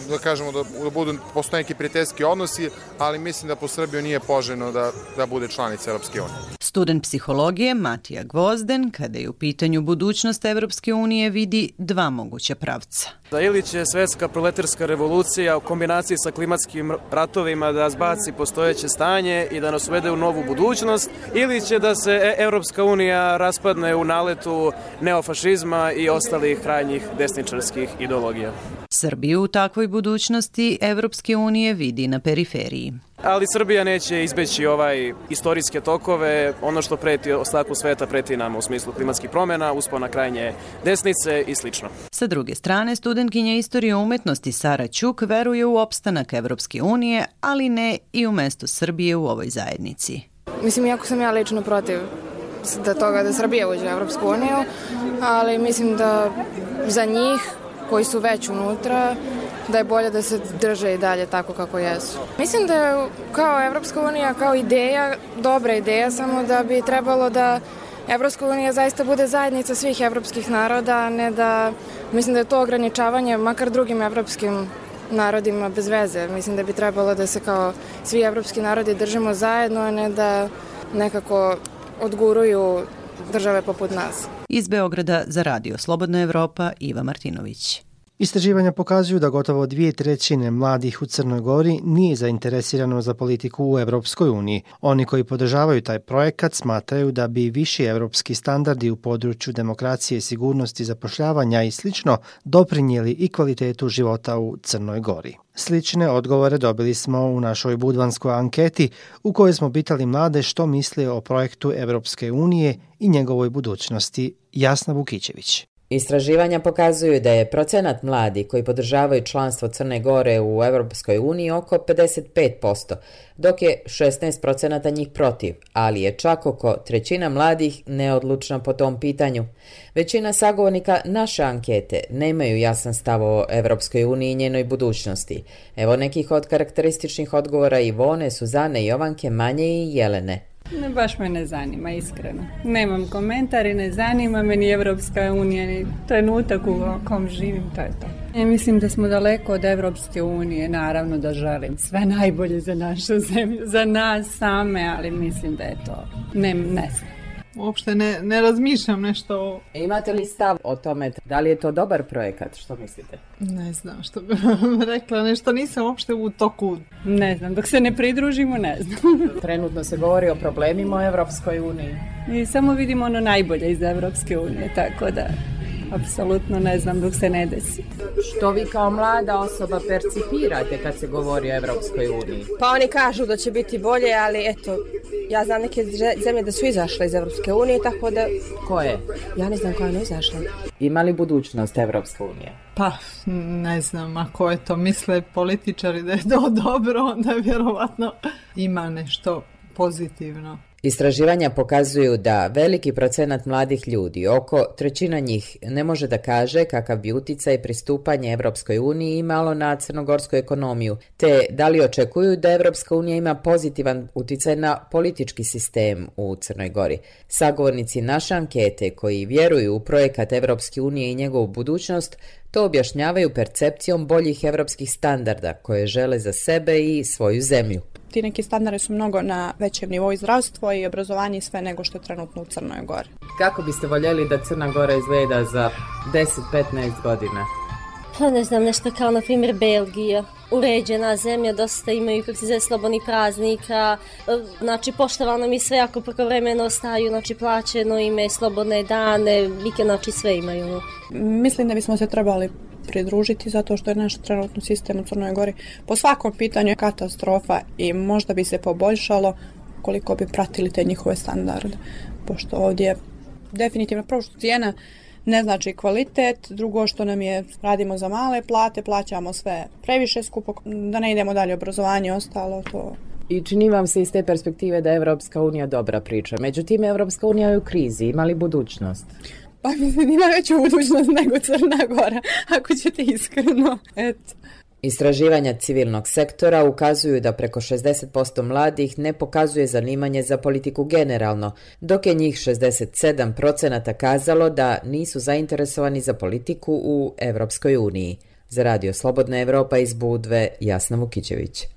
da 0.09 0.18
kažemo 0.18 0.51
da, 0.51 0.63
da 0.83 0.89
budu 0.89 1.13
postoje 1.33 1.63
neki 1.63 1.75
prijateljski 1.75 2.24
odnosi, 2.24 2.69
ali 2.97 3.19
mislim 3.19 3.47
da 3.47 3.56
po 3.56 3.68
Srbiju 3.68 4.01
nije 4.01 4.19
poželjno 4.19 4.71
da, 4.71 4.91
da 5.18 5.25
bude 5.25 5.47
članica 5.47 5.91
Europske 5.91 6.21
unije. 6.21 6.38
Student 6.59 7.03
psihologije 7.03 7.74
Matija 7.74 8.24
Gvozden, 8.24 8.91
kada 8.91 9.19
je 9.19 9.30
u 9.30 9.33
pitanju 9.33 9.81
budućnost 9.81 10.45
Evropske 10.45 10.94
unije, 10.94 11.30
vidi 11.30 11.71
dva 11.77 12.09
moguća 12.09 12.56
pravca. 12.56 13.09
Da 13.31 13.41
ili 13.41 13.62
će 13.62 13.85
svetska 13.85 14.27
proletarska 14.27 14.85
revolucija 14.85 15.57
u 15.57 15.59
kombinaciji 15.59 16.18
sa 16.18 16.31
klimatskim 16.31 16.94
ratovima 17.12 17.71
da 17.71 17.89
zbaci 17.89 18.31
postojeće 18.38 18.89
stanje 18.89 19.47
i 19.51 19.59
da 19.59 19.71
nas 19.71 19.88
uvede 19.88 20.12
u 20.12 20.15
novu 20.15 20.44
budućnost, 20.47 21.09
ili 21.33 21.62
će 21.62 21.79
da 21.79 21.95
se 21.95 22.12
e- 22.12 22.36
Evropska 22.44 22.83
unija 22.83 23.38
raspadne 23.38 23.95
u 23.95 24.03
naletu 24.03 24.71
neofašizma 25.01 25.91
i 25.91 26.09
ostalih 26.09 26.59
krajnjih 26.59 27.03
desničarskih 27.18 27.89
ideologija. 28.00 28.53
Srbiju 28.94 29.42
u 29.42 29.48
takvoj 29.48 29.88
budućnosti 29.88 30.78
Evropske 30.81 31.36
unije 31.36 31.74
vidi 31.74 32.07
na 32.07 32.19
periferiji. 32.19 32.94
Ali 33.24 33.45
Srbija 33.54 33.84
neće 33.84 34.24
izbeći 34.24 34.66
ovaj 34.66 35.13
istorijske 35.30 35.81
tokove, 35.81 36.54
ono 36.62 36.81
što 36.81 36.98
preti 36.98 37.31
ostatku 37.31 37.75
sveta 37.75 38.07
preti 38.07 38.38
nam 38.38 38.56
u 38.56 38.62
smislu 38.62 38.94
klimatskih 38.94 39.30
promjena, 39.30 39.74
uspona 39.74 40.07
krajnje 40.07 40.54
desnice 40.86 41.44
i 41.48 41.56
slično. 41.56 41.90
Sa 42.12 42.28
druge 42.28 42.56
strane, 42.56 42.95
studentkinja 42.95 43.54
istorije 43.54 43.95
umetnosti 43.95 44.51
Sara 44.51 44.88
Ćuk 44.88 45.22
veruje 45.22 45.66
u 45.66 45.78
opstanak 45.78 46.34
Evropske 46.34 46.81
unije, 46.81 47.25
ali 47.42 47.69
ne 47.69 47.98
i 48.13 48.28
u 48.28 48.31
mesto 48.31 48.68
Srbije 48.68 49.16
u 49.16 49.25
ovoj 49.25 49.50
zajednici. 49.50 50.22
Mislim, 50.63 50.86
jako 50.86 51.06
sam 51.06 51.22
ja 51.22 51.31
lično 51.31 51.62
protiv 51.62 52.00
da 52.86 52.94
toga 52.94 53.24
da 53.24 53.34
Srbija 53.34 53.69
uđe 53.69 53.86
u 53.86 53.89
Evropsku 53.89 54.28
uniju, 54.28 54.57
ali 55.22 55.57
mislim 55.57 55.98
da 55.98 56.31
za 56.88 57.06
njih 57.06 57.62
koji 57.89 58.03
su 58.03 58.19
već 58.19 58.50
unutra, 58.50 59.15
da 59.68 59.77
je 59.77 59.83
bolje 59.83 60.09
da 60.09 60.21
se 60.21 60.39
drže 60.62 60.94
i 60.94 60.97
dalje 60.97 61.25
tako 61.25 61.53
kako 61.53 61.80
jesu. 61.80 62.19
Mislim 62.38 62.68
da 62.68 62.74
je 62.74 63.07
kao 63.31 63.65
Evropska 63.65 64.01
unija, 64.01 64.33
kao 64.33 64.56
ideja, 64.56 65.13
dobra 65.38 65.74
ideja, 65.74 66.12
samo 66.12 66.44
da 66.44 66.63
bi 66.63 66.81
trebalo 66.81 67.30
da 67.30 67.59
Evropska 68.07 68.47
unija 68.47 68.74
zaista 68.74 69.03
bude 69.03 69.27
zajednica 69.27 69.75
svih 69.75 70.01
evropskih 70.01 70.50
naroda, 70.51 70.97
a 70.97 71.09
ne 71.09 71.31
da, 71.31 71.71
mislim 72.12 72.33
da 72.33 72.39
je 72.39 72.45
to 72.45 72.62
ograničavanje 72.62 73.38
makar 73.38 73.69
drugim 73.69 74.01
evropskim 74.01 74.68
narodima 75.12 75.69
bez 75.69 75.88
veze. 75.88 76.27
Mislim 76.27 76.56
da 76.56 76.63
bi 76.63 76.74
trebalo 76.74 77.15
da 77.15 77.27
se 77.27 77.39
kao 77.39 77.74
svi 78.03 78.21
evropski 78.21 78.62
narodi 78.62 78.95
držimo 78.95 79.33
zajedno, 79.33 79.81
a 79.81 79.91
ne 79.91 80.09
da 80.09 80.50
nekako 80.94 81.56
odguruju 82.01 82.81
države 83.31 83.62
poput 83.62 83.91
nas. 83.91 84.27
Iz 84.55 84.67
Beograda 84.67 85.23
za 85.27 85.44
radio 85.44 85.77
Slobodna 85.77 86.21
Evropa 86.21 86.71
Iva 86.79 87.03
Martinović. 87.03 87.81
Istraživanja 88.17 88.71
pokazuju 88.71 89.19
da 89.19 89.29
gotovo 89.29 89.65
dvije 89.65 89.91
trećine 89.91 90.51
mladih 90.51 91.01
u 91.01 91.05
Crnoj 91.05 91.39
Gori 91.39 91.79
nije 91.83 92.15
zainteresirano 92.15 93.01
za 93.01 93.13
politiku 93.13 93.73
u 93.73 93.79
Evropskoj 93.79 94.29
uniji. 94.29 94.61
Oni 94.81 95.05
koji 95.05 95.23
podržavaju 95.23 95.81
taj 95.81 96.00
projekat 96.00 96.53
smatraju 96.53 97.11
da 97.11 97.27
bi 97.27 97.50
viši 97.50 97.83
evropski 97.83 98.35
standardi 98.35 98.89
u 98.89 98.95
području 98.95 99.53
demokracije, 99.53 100.21
sigurnosti, 100.21 100.85
zapošljavanja 100.85 101.63
i 101.63 101.71
sl. 101.71 101.89
doprinijeli 102.45 103.11
i 103.11 103.29
kvalitetu 103.29 103.89
života 103.89 104.38
u 104.38 104.57
Crnoj 104.57 105.00
Gori. 105.00 105.38
Slične 105.55 106.09
odgovore 106.09 106.57
dobili 106.57 106.94
smo 106.94 107.21
u 107.21 107.39
našoj 107.39 107.77
budvanskoj 107.77 108.33
anketi 108.33 108.89
u 109.23 109.33
kojoj 109.33 109.53
smo 109.53 109.71
pitali 109.71 110.05
mlade 110.05 110.44
što 110.44 110.65
misle 110.65 111.09
o 111.09 111.21
projektu 111.21 111.73
Evropske 111.75 112.31
unije 112.31 112.79
i 113.00 113.09
njegovoj 113.09 113.50
budućnosti. 113.50 114.35
Jasna 114.51 114.94
Vukićević. 114.94 115.73
Istraživanja 115.95 116.60
pokazuju 116.60 117.19
da 117.19 117.31
je 117.31 117.50
procenat 117.50 118.04
mladi 118.04 118.44
koji 118.44 118.63
podržavaju 118.63 119.22
članstvo 119.22 119.68
Crne 119.68 120.00
Gore 120.00 120.42
u 120.42 120.63
Evropskoj 120.63 121.18
uniji 121.18 121.51
oko 121.51 121.75
55%, 121.75 122.95
dok 123.38 123.62
je 123.62 123.81
16% 123.86 124.94
njih 124.95 125.07
protiv, 125.13 125.56
ali 125.74 126.01
je 126.01 126.12
čak 126.12 126.45
oko 126.45 126.75
trećina 126.86 127.30
mladih 127.30 127.84
neodlučna 127.86 128.60
po 128.60 128.74
tom 128.74 129.00
pitanju. 129.00 129.45
Većina 129.95 130.34
sagovornika 130.34 131.01
naše 131.06 131.44
ankete 131.44 132.01
nemaju 132.10 132.58
jasan 132.58 132.94
stav 132.94 133.24
o 133.24 133.46
Evropskoj 133.50 134.03
uniji 134.03 134.32
i 134.32 134.36
njenoj 134.36 134.63
budućnosti. 134.63 135.44
Evo 135.75 135.96
nekih 135.96 136.32
od 136.32 136.48
karakterističnih 136.48 137.34
odgovora 137.34 137.79
Ivone, 137.79 138.32
Suzane, 138.32 138.86
Jovanke, 138.86 139.29
Manje 139.29 139.65
i 139.65 139.96
Jelene. 139.96 140.52
Ne, 140.82 140.89
baš 140.89 141.20
me 141.20 141.30
ne 141.30 141.46
zanima, 141.46 141.92
iskreno. 141.92 142.44
Nemam 142.63 143.08
komentari, 143.10 143.74
ne 143.74 143.92
zanima 143.92 144.44
me 144.44 144.56
ni 144.56 144.70
Evropska 144.70 145.34
unija, 145.34 145.65
ni 145.65 145.86
trenutak 146.08 146.68
u 146.68 146.82
kom 147.06 147.30
živim, 147.30 147.63
to 147.75 147.82
je 147.82 147.92
to. 148.01 148.39
Ja 148.39 148.46
mislim 148.46 148.80
da 148.80 148.89
smo 148.89 149.08
daleko 149.08 149.53
od 149.53 149.65
Evropske 149.65 150.22
unije, 150.22 150.70
naravno 150.70 151.18
da 151.18 151.34
želim 151.34 151.77
sve 151.77 152.06
najbolje 152.06 152.60
za 152.60 152.75
našu 152.75 153.20
zemlju, 153.20 153.60
za 153.63 153.86
nas 153.86 154.27
same, 154.27 154.94
ali 154.98 155.12
mislim 155.12 155.56
da 155.56 155.63
je 155.63 155.75
to, 155.86 156.08
ne, 156.34 156.53
ne 156.53 156.89
znam 156.98 157.23
uopšte 157.55 157.95
ne, 157.95 158.19
ne 158.22 158.41
razmišljam 158.41 159.01
nešto 159.01 159.39
o... 159.39 159.60
Imate 159.74 160.13
li 160.13 160.25
stav 160.25 160.57
o 160.63 160.75
tome 160.75 161.12
da 161.25 161.39
li 161.39 161.50
je 161.50 161.55
to 161.55 161.72
dobar 161.72 162.03
projekat, 162.03 162.55
što 162.55 162.75
mislite? 162.75 163.17
Ne 163.39 163.74
znam 163.74 164.03
što 164.03 164.22
bih 164.22 164.43
vam 164.43 164.81
rekla, 164.81 165.24
nešto 165.24 165.51
nisam 165.51 165.86
uopšte 165.86 166.13
u 166.13 166.29
toku. 166.29 166.77
Ne 167.05 167.38
znam, 167.38 167.55
dok 167.55 167.67
se 167.67 167.79
ne 167.79 167.95
pridružimo, 167.95 168.57
ne 168.57 168.77
znam. 168.81 169.19
Trenutno 169.41 169.83
se 169.83 169.98
govori 169.98 170.29
o 170.29 170.36
problemima 170.36 170.98
u 170.98 171.01
Evropskoj 171.01 171.60
uniji. 171.60 171.95
I 172.31 172.45
samo 172.45 172.74
vidimo 172.74 173.05
ono 173.05 173.19
najbolje 173.19 173.72
iz 173.72 173.81
Evropske 173.81 174.38
unije, 174.38 174.72
tako 174.75 175.12
da 175.12 175.27
apsolutno 175.93 176.59
ne 176.59 176.79
znam 176.79 177.01
dok 177.01 177.15
se 177.15 177.29
ne 177.29 177.45
desi. 177.45 177.83
Što 178.29 178.51
vi 178.51 178.65
kao 178.71 178.91
mlada 178.91 179.39
osoba 179.39 179.79
percipirate 179.88 180.83
kad 180.83 180.95
se 180.95 181.07
govori 181.07 181.51
o 181.51 181.55
Evropskoj 181.55 182.07
uniji? 182.07 182.45
Pa 182.59 182.67
oni 182.69 182.88
kažu 182.88 183.25
da 183.25 183.38
će 183.38 183.51
biti 183.51 183.77
bolje, 183.77 184.13
ali 184.13 184.47
eto, 184.47 184.77
ja 185.29 185.45
znam 185.45 185.62
neke 185.62 185.83
zemlje 186.23 186.43
da 186.43 186.51
su 186.51 186.65
izašle 186.65 187.05
iz 187.05 187.13
Evropske 187.13 187.53
unije, 187.53 187.79
tako 187.83 188.12
da... 188.12 188.25
Koje? 188.67 189.00
Ja 189.38 189.50
ne 189.50 189.57
znam 189.57 189.73
koja 189.73 189.89
je 189.89 190.01
izašla. 190.01 190.39
Ima 190.79 191.01
li 191.01 191.13
budućnost 191.13 191.77
Evropske 191.77 192.23
unije? 192.23 192.51
Pa, 192.75 192.91
ne 193.63 193.81
znam, 193.81 194.17
ako 194.17 194.51
je 194.51 194.65
to 194.65 194.75
misle 194.75 195.21
političari 195.21 196.01
da 196.01 196.12
je 196.12 196.29
to 196.29 196.50
dobro, 196.63 197.03
onda 197.03 197.33
vjerovatno 197.43 198.13
ima 198.55 198.89
nešto 198.89 199.43
pozitivno. 199.75 200.57
Istraživanja 200.86 201.50
pokazuju 201.50 202.18
da 202.18 202.48
veliki 202.48 202.92
procenat 202.92 203.46
mladih 203.46 203.88
ljudi, 203.88 204.28
oko 204.28 204.66
trećina 204.78 205.20
njih, 205.20 205.58
ne 205.62 205.84
može 205.84 206.08
da 206.08 206.18
kaže 206.18 206.66
kakav 206.66 206.98
bi 206.98 207.13
uticaj 207.13 207.62
pristupanje 207.62 208.34
Evropskoj 208.34 208.80
uniji 208.80 209.18
imalo 209.18 209.54
na 209.54 209.75
crnogorsku 209.75 210.36
ekonomiju, 210.36 210.98
te 211.18 211.46
da 211.50 211.68
li 211.68 211.82
očekuju 211.82 212.36
da 212.38 212.52
Evropska 212.52 212.96
unija 212.96 213.18
ima 213.18 213.36
pozitivan 213.36 214.08
uticaj 214.13 214.56
na 214.56 214.80
politički 214.92 215.44
sistem 215.44 216.08
u 216.18 216.36
Crnoj 216.36 216.70
Gori. 216.70 216.98
Sagovornici 217.28 218.02
naše 218.02 218.34
ankete 218.34 218.90
koji 218.90 219.25
vjeruju 219.25 219.75
u 219.75 219.80
projekat 219.80 220.34
Evropske 220.34 220.82
unije 220.82 221.12
i 221.12 221.16
njegovu 221.16 221.48
budućnost, 221.48 222.18
to 222.53 222.65
objašnjavaju 222.65 223.33
percepcijom 223.33 224.07
boljih 224.07 224.43
evropskih 224.43 224.91
standarda 224.91 225.53
koje 225.53 225.88
žele 225.88 226.19
za 226.19 226.33
sebe 226.33 226.79
i 226.79 227.03
svoju 227.03 227.41
zemlju 227.41 227.81
ti 228.13 228.22
neki 228.22 228.43
standardi 228.43 228.79
su 228.79 228.93
mnogo 228.93 229.22
na 229.22 229.53
većem 229.60 229.89
nivou 229.89 230.15
zdravstvo 230.15 230.74
i 230.74 230.86
obrazovanje 230.86 231.38
i 231.38 231.41
sve 231.41 231.62
nego 231.62 231.83
što 231.83 231.98
je 231.98 232.01
trenutno 232.01 232.41
u 232.41 232.45
Crnoj 232.45 232.81
Gori. 232.86 233.10
Kako 233.38 233.62
biste 233.62 233.88
voljeli 233.88 234.29
da 234.29 234.43
Crna 234.43 234.72
Gora 234.72 234.93
izgleda 234.93 235.43
za 235.43 235.69
10-15 236.13 236.91
godina? 237.03 237.62
Pa 238.17 238.29
ne 238.29 238.43
znam, 238.43 238.63
nešto 238.63 238.91
kao 238.91 239.12
na 239.12 239.22
primjer 239.22 239.53
Belgija. 239.53 240.24
Uređena 240.51 241.15
zemlja, 241.17 241.53
dosta 241.53 241.91
imaju 241.91 242.24
kako 242.24 242.38
se 242.38 242.46
zove 242.46 242.60
slobodni 242.60 243.00
praznika, 243.05 243.98
e, 244.27 244.32
znači 244.60 244.91
poštovano 244.91 245.48
mi 245.48 245.60
sve 245.60 245.79
ako 245.79 246.01
preko 246.01 246.25
vremena 246.25 246.63
ostaju, 246.63 247.10
znači 247.10 247.36
plaćeno 247.36 248.00
ime, 248.00 248.29
slobodne 248.29 248.84
dane, 248.84 249.41
vike, 249.41 249.84
znači 249.84 250.12
sve 250.12 250.38
imaju. 250.38 250.65
Ono. 250.65 250.82
Mislim 251.20 251.67
da 251.67 251.74
bismo 251.74 251.98
se 251.98 252.08
trebali 252.08 252.50
pridružiti 252.88 253.50
zato 253.50 253.77
što 253.77 253.91
je 253.91 253.96
naš 253.96 254.15
trenutno 254.17 254.62
sistem 254.62 255.00
u 255.00 255.03
Crnoj 255.03 255.34
Gori 255.34 255.53
po 255.86 255.96
svakom 255.96 256.32
pitanju 256.32 256.70
je 256.70 256.75
katastrofa 256.75 257.60
i 257.77 257.93
možda 257.93 258.34
bi 258.34 258.43
se 258.43 258.58
poboljšalo 258.58 259.38
koliko 259.82 260.15
bi 260.15 260.27
pratili 260.27 260.72
te 260.72 260.84
njihove 260.84 261.15
standarde. 261.15 261.77
Pošto 262.25 262.55
ovdje 262.55 262.96
definitivno 263.51 264.03
prvo 264.03 264.22
što 264.22 264.39
cijena 264.39 264.74
ne 265.25 265.44
znači 265.44 265.74
kvalitet, 265.74 266.48
drugo 266.50 266.88
što 266.88 267.06
nam 267.06 267.22
je 267.22 267.44
radimo 267.62 267.98
za 267.98 268.08
male 268.08 268.42
plate, 268.42 268.82
plaćamo 268.82 269.34
sve 269.34 269.65
previše 269.82 270.24
skupo, 270.24 270.53
da 270.65 271.00
ne 271.00 271.12
idemo 271.12 271.34
dalje 271.34 271.53
obrazovanje, 271.53 272.13
ostalo 272.13 272.63
to 272.72 272.96
I 273.30 273.42
čini 273.42 273.70
vam 273.70 273.88
se 273.88 274.01
iz 274.01 274.12
te 274.12 274.24
perspektive 274.24 274.82
da 274.82 274.89
je 274.89 274.96
Evropska 274.96 275.42
unija 275.42 275.68
dobra 275.68 276.01
priča. 276.01 276.36
Međutim, 276.39 276.84
Evropska 276.84 277.27
unija 277.27 277.50
je 277.50 277.58
u 277.58 277.62
krizi. 277.62 278.06
Ima 278.06 278.24
li 278.24 278.36
budućnost? 278.36 279.06
Pa 279.62 279.70
mislim, 279.70 280.10
ima 280.10 280.25
veću 280.25 280.53
budućnost 280.58 281.10
nego 281.24 281.39
Crna 281.39 281.77
Gora, 281.88 282.22
ako 282.58 282.75
ćete 282.75 283.01
iskreno. 283.03 283.77
Eto. 283.96 284.34
Istraživanja 284.86 285.54
civilnog 285.54 286.08
sektora 286.08 286.63
ukazuju 286.63 287.20
da 287.20 287.32
preko 287.32 287.62
60% 287.62 288.42
mladih 288.42 289.00
ne 289.00 289.13
pokazuje 289.13 289.68
zanimanje 289.68 290.24
za 290.24 290.38
politiku 290.38 290.84
generalno, 290.84 291.52
dok 291.82 292.06
je 292.06 292.13
njih 292.13 292.36
67% 292.36 293.94
kazalo 293.94 294.50
da 294.50 294.78
nisu 294.84 295.20
zainteresovani 295.20 296.02
za 296.02 296.13
politiku 296.13 296.74
u 296.84 297.13
Evropskoj 297.18 297.78
uniji. 297.78 298.18
Za 298.50 298.63
Radio 298.63 298.94
Slobodna 298.94 299.40
Evropa 299.40 299.78
iz 299.78 299.94
Budve, 299.94 300.48
Jasna 300.60 300.98
Vukićević. 300.98 301.73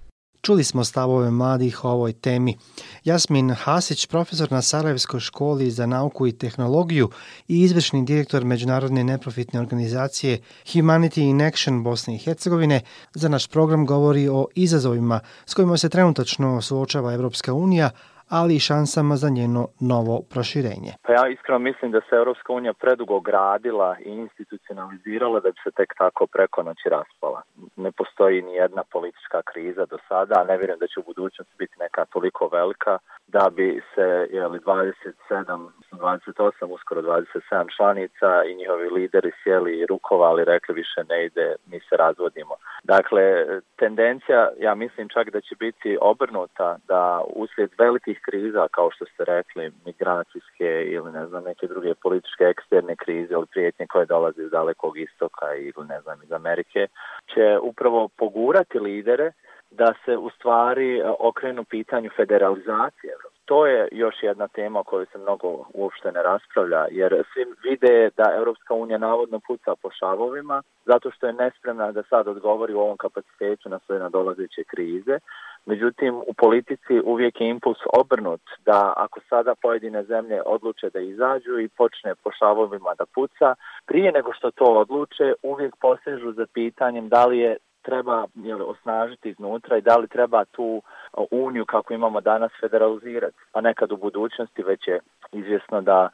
Čuli 0.46 0.64
smo 0.64 0.84
stavove 0.84 1.30
mladih 1.30 1.84
o 1.84 1.88
ovoj 1.90 2.12
temi. 2.12 2.56
Jasmin 3.04 3.50
Hasić, 3.50 4.06
profesor 4.06 4.52
na 4.52 4.62
Sarajevskoj 4.62 5.20
školi 5.20 5.70
za 5.70 5.86
nauku 5.86 6.26
i 6.26 6.32
tehnologiju 6.32 7.10
i 7.48 7.60
izvršni 7.60 8.04
direktor 8.04 8.44
međunarodne 8.44 9.04
neprofitne 9.04 9.60
organizacije 9.60 10.38
Humanity 10.66 11.20
in 11.30 11.42
Action 11.42 11.82
Bosne 11.82 12.14
i 12.14 12.18
Hercegovine, 12.18 12.80
za 13.14 13.28
naš 13.28 13.46
program 13.46 13.86
govori 13.86 14.28
o 14.28 14.46
izazovima 14.54 15.20
s 15.46 15.54
kojima 15.54 15.76
se 15.76 15.88
trenutačno 15.88 16.62
suočava 16.62 17.14
Evropska 17.14 17.54
unija, 17.54 17.90
ali 18.28 18.56
i 18.56 18.60
šansama 18.60 19.16
za 19.16 19.28
njeno 19.28 19.68
novo 19.80 20.22
proširenje. 20.30 20.92
Pa 21.02 21.12
ja 21.12 21.28
iskreno 21.28 21.58
mislim 21.58 21.90
da 21.92 22.00
se 22.00 22.16
Europska 22.16 22.52
unija 22.52 22.72
predugo 22.72 23.20
gradila 23.20 23.96
i 24.04 24.10
institucionalizirala 24.10 25.40
da 25.40 25.50
bi 25.50 25.58
se 25.64 25.70
tek 25.70 25.94
tako 25.98 26.26
preko 26.26 26.62
noći 26.62 26.88
raspala. 26.88 27.42
Ne 27.76 27.92
postoji 27.92 28.42
ni 28.42 28.52
jedna 28.54 28.82
politička 28.92 29.42
kriza 29.42 29.86
do 29.86 29.98
sada, 30.08 30.34
a 30.40 30.44
ne 30.44 30.56
vjerujem 30.56 30.78
da 30.78 30.86
će 30.86 31.00
u 31.00 31.08
budućnosti 31.10 31.54
biti 31.58 31.74
neka 31.78 32.04
toliko 32.04 32.48
velika 32.52 32.98
da 33.28 33.50
bi 33.50 33.82
se 33.94 34.28
jeli, 34.30 34.58
27, 34.58 35.68
28, 35.92 36.66
uskoro 36.66 37.02
27 37.02 37.76
članica 37.76 38.44
i 38.48 38.54
njihovi 38.54 38.88
lideri 38.90 39.32
sjeli 39.42 39.78
i 39.78 39.86
rukovali, 39.86 40.44
rekli 40.44 40.74
više 40.74 41.00
ne 41.08 41.24
ide, 41.24 41.54
mi 41.66 41.80
se 41.80 41.96
razvodimo. 41.96 42.54
Dakle, 42.84 43.46
tendencija, 43.76 44.50
ja 44.58 44.74
mislim 44.74 45.08
čak 45.08 45.30
da 45.30 45.40
će 45.40 45.54
biti 45.54 45.98
obrnuta 46.00 46.76
da 46.88 47.22
uslijed 47.34 47.70
velikih 47.78 48.20
kriza, 48.22 48.68
kao 48.70 48.90
što 48.90 49.04
ste 49.04 49.24
rekli, 49.24 49.72
migracijske 49.86 50.84
ili 50.86 51.12
ne 51.12 51.26
znam, 51.26 51.44
neke 51.44 51.66
druge 51.66 51.94
političke 51.94 52.44
eksterne 52.44 52.96
krize 52.96 53.34
ili 53.34 53.46
prijetnje 53.46 53.86
koje 53.86 54.06
dolaze 54.06 54.42
iz 54.42 54.50
dalekog 54.50 54.98
istoka 54.98 55.54
ili 55.54 55.86
ne 55.88 56.00
znam, 56.00 56.22
iz 56.22 56.32
Amerike, 56.32 56.86
će 57.34 57.58
upravo 57.62 58.08
pogurati 58.08 58.78
lidere 58.78 59.32
da 59.78 59.94
se 60.04 60.16
u 60.16 60.30
stvari 60.30 60.98
e, 60.98 61.04
okrenu 61.18 61.64
pitanju 61.64 62.10
federalizacije 62.16 63.12
To 63.46 63.66
je 63.66 63.88
još 63.92 64.14
jedna 64.22 64.48
tema 64.48 64.80
o 64.80 64.84
kojoj 64.84 65.06
se 65.12 65.18
mnogo 65.18 65.64
uopšte 65.74 66.12
ne 66.12 66.22
raspravlja, 66.22 66.86
jer 66.90 67.24
svi 67.32 67.44
vide 67.64 68.10
da 68.16 68.34
Europska 68.36 68.74
unija 68.74 68.98
navodno 68.98 69.40
puca 69.46 69.74
po 69.82 69.90
šavovima, 69.90 70.62
zato 70.84 71.10
što 71.10 71.26
je 71.26 71.32
nespremna 71.32 71.92
da 71.92 72.02
sad 72.02 72.28
odgovori 72.28 72.74
u 72.74 72.80
ovom 72.80 72.96
kapacitetu 72.96 73.68
na 73.68 73.78
svoje 73.78 74.00
nadolazeće 74.00 74.64
krize. 74.64 75.18
Međutim, 75.66 76.14
u 76.14 76.34
politici 76.34 77.00
uvijek 77.04 77.40
je 77.40 77.48
impuls 77.48 77.78
obrnut 77.92 78.40
da 78.64 78.92
ako 78.96 79.20
sada 79.28 79.54
pojedine 79.62 80.04
zemlje 80.04 80.42
odluče 80.46 80.90
da 80.90 81.00
izađu 81.00 81.58
i 81.58 81.68
počne 81.68 82.14
po 82.14 82.30
šavovima 82.38 82.94
da 82.98 83.06
puca, 83.14 83.54
prije 83.86 84.12
nego 84.12 84.32
što 84.32 84.50
to 84.50 84.64
odluče, 84.64 85.34
uvijek 85.42 85.76
posežu 85.76 86.32
za 86.32 86.46
pitanjem 86.54 87.08
da 87.08 87.26
li 87.26 87.38
je 87.38 87.56
treba 87.86 88.26
jel, 88.34 88.62
osnažiti 88.70 89.30
iznutra 89.30 89.76
i 89.76 89.86
da 89.88 89.96
li 89.96 90.08
treba 90.08 90.44
tu 90.44 90.82
uniju 91.30 91.64
kako 91.64 91.94
imamo 91.94 92.20
danas 92.20 92.52
federalizirati. 92.60 93.36
A 93.52 93.60
nekad 93.60 93.92
u 93.92 93.96
budućnosti 93.96 94.62
već 94.62 94.88
je 94.88 95.00
izvjesno 95.32 95.80
da 95.80 96.08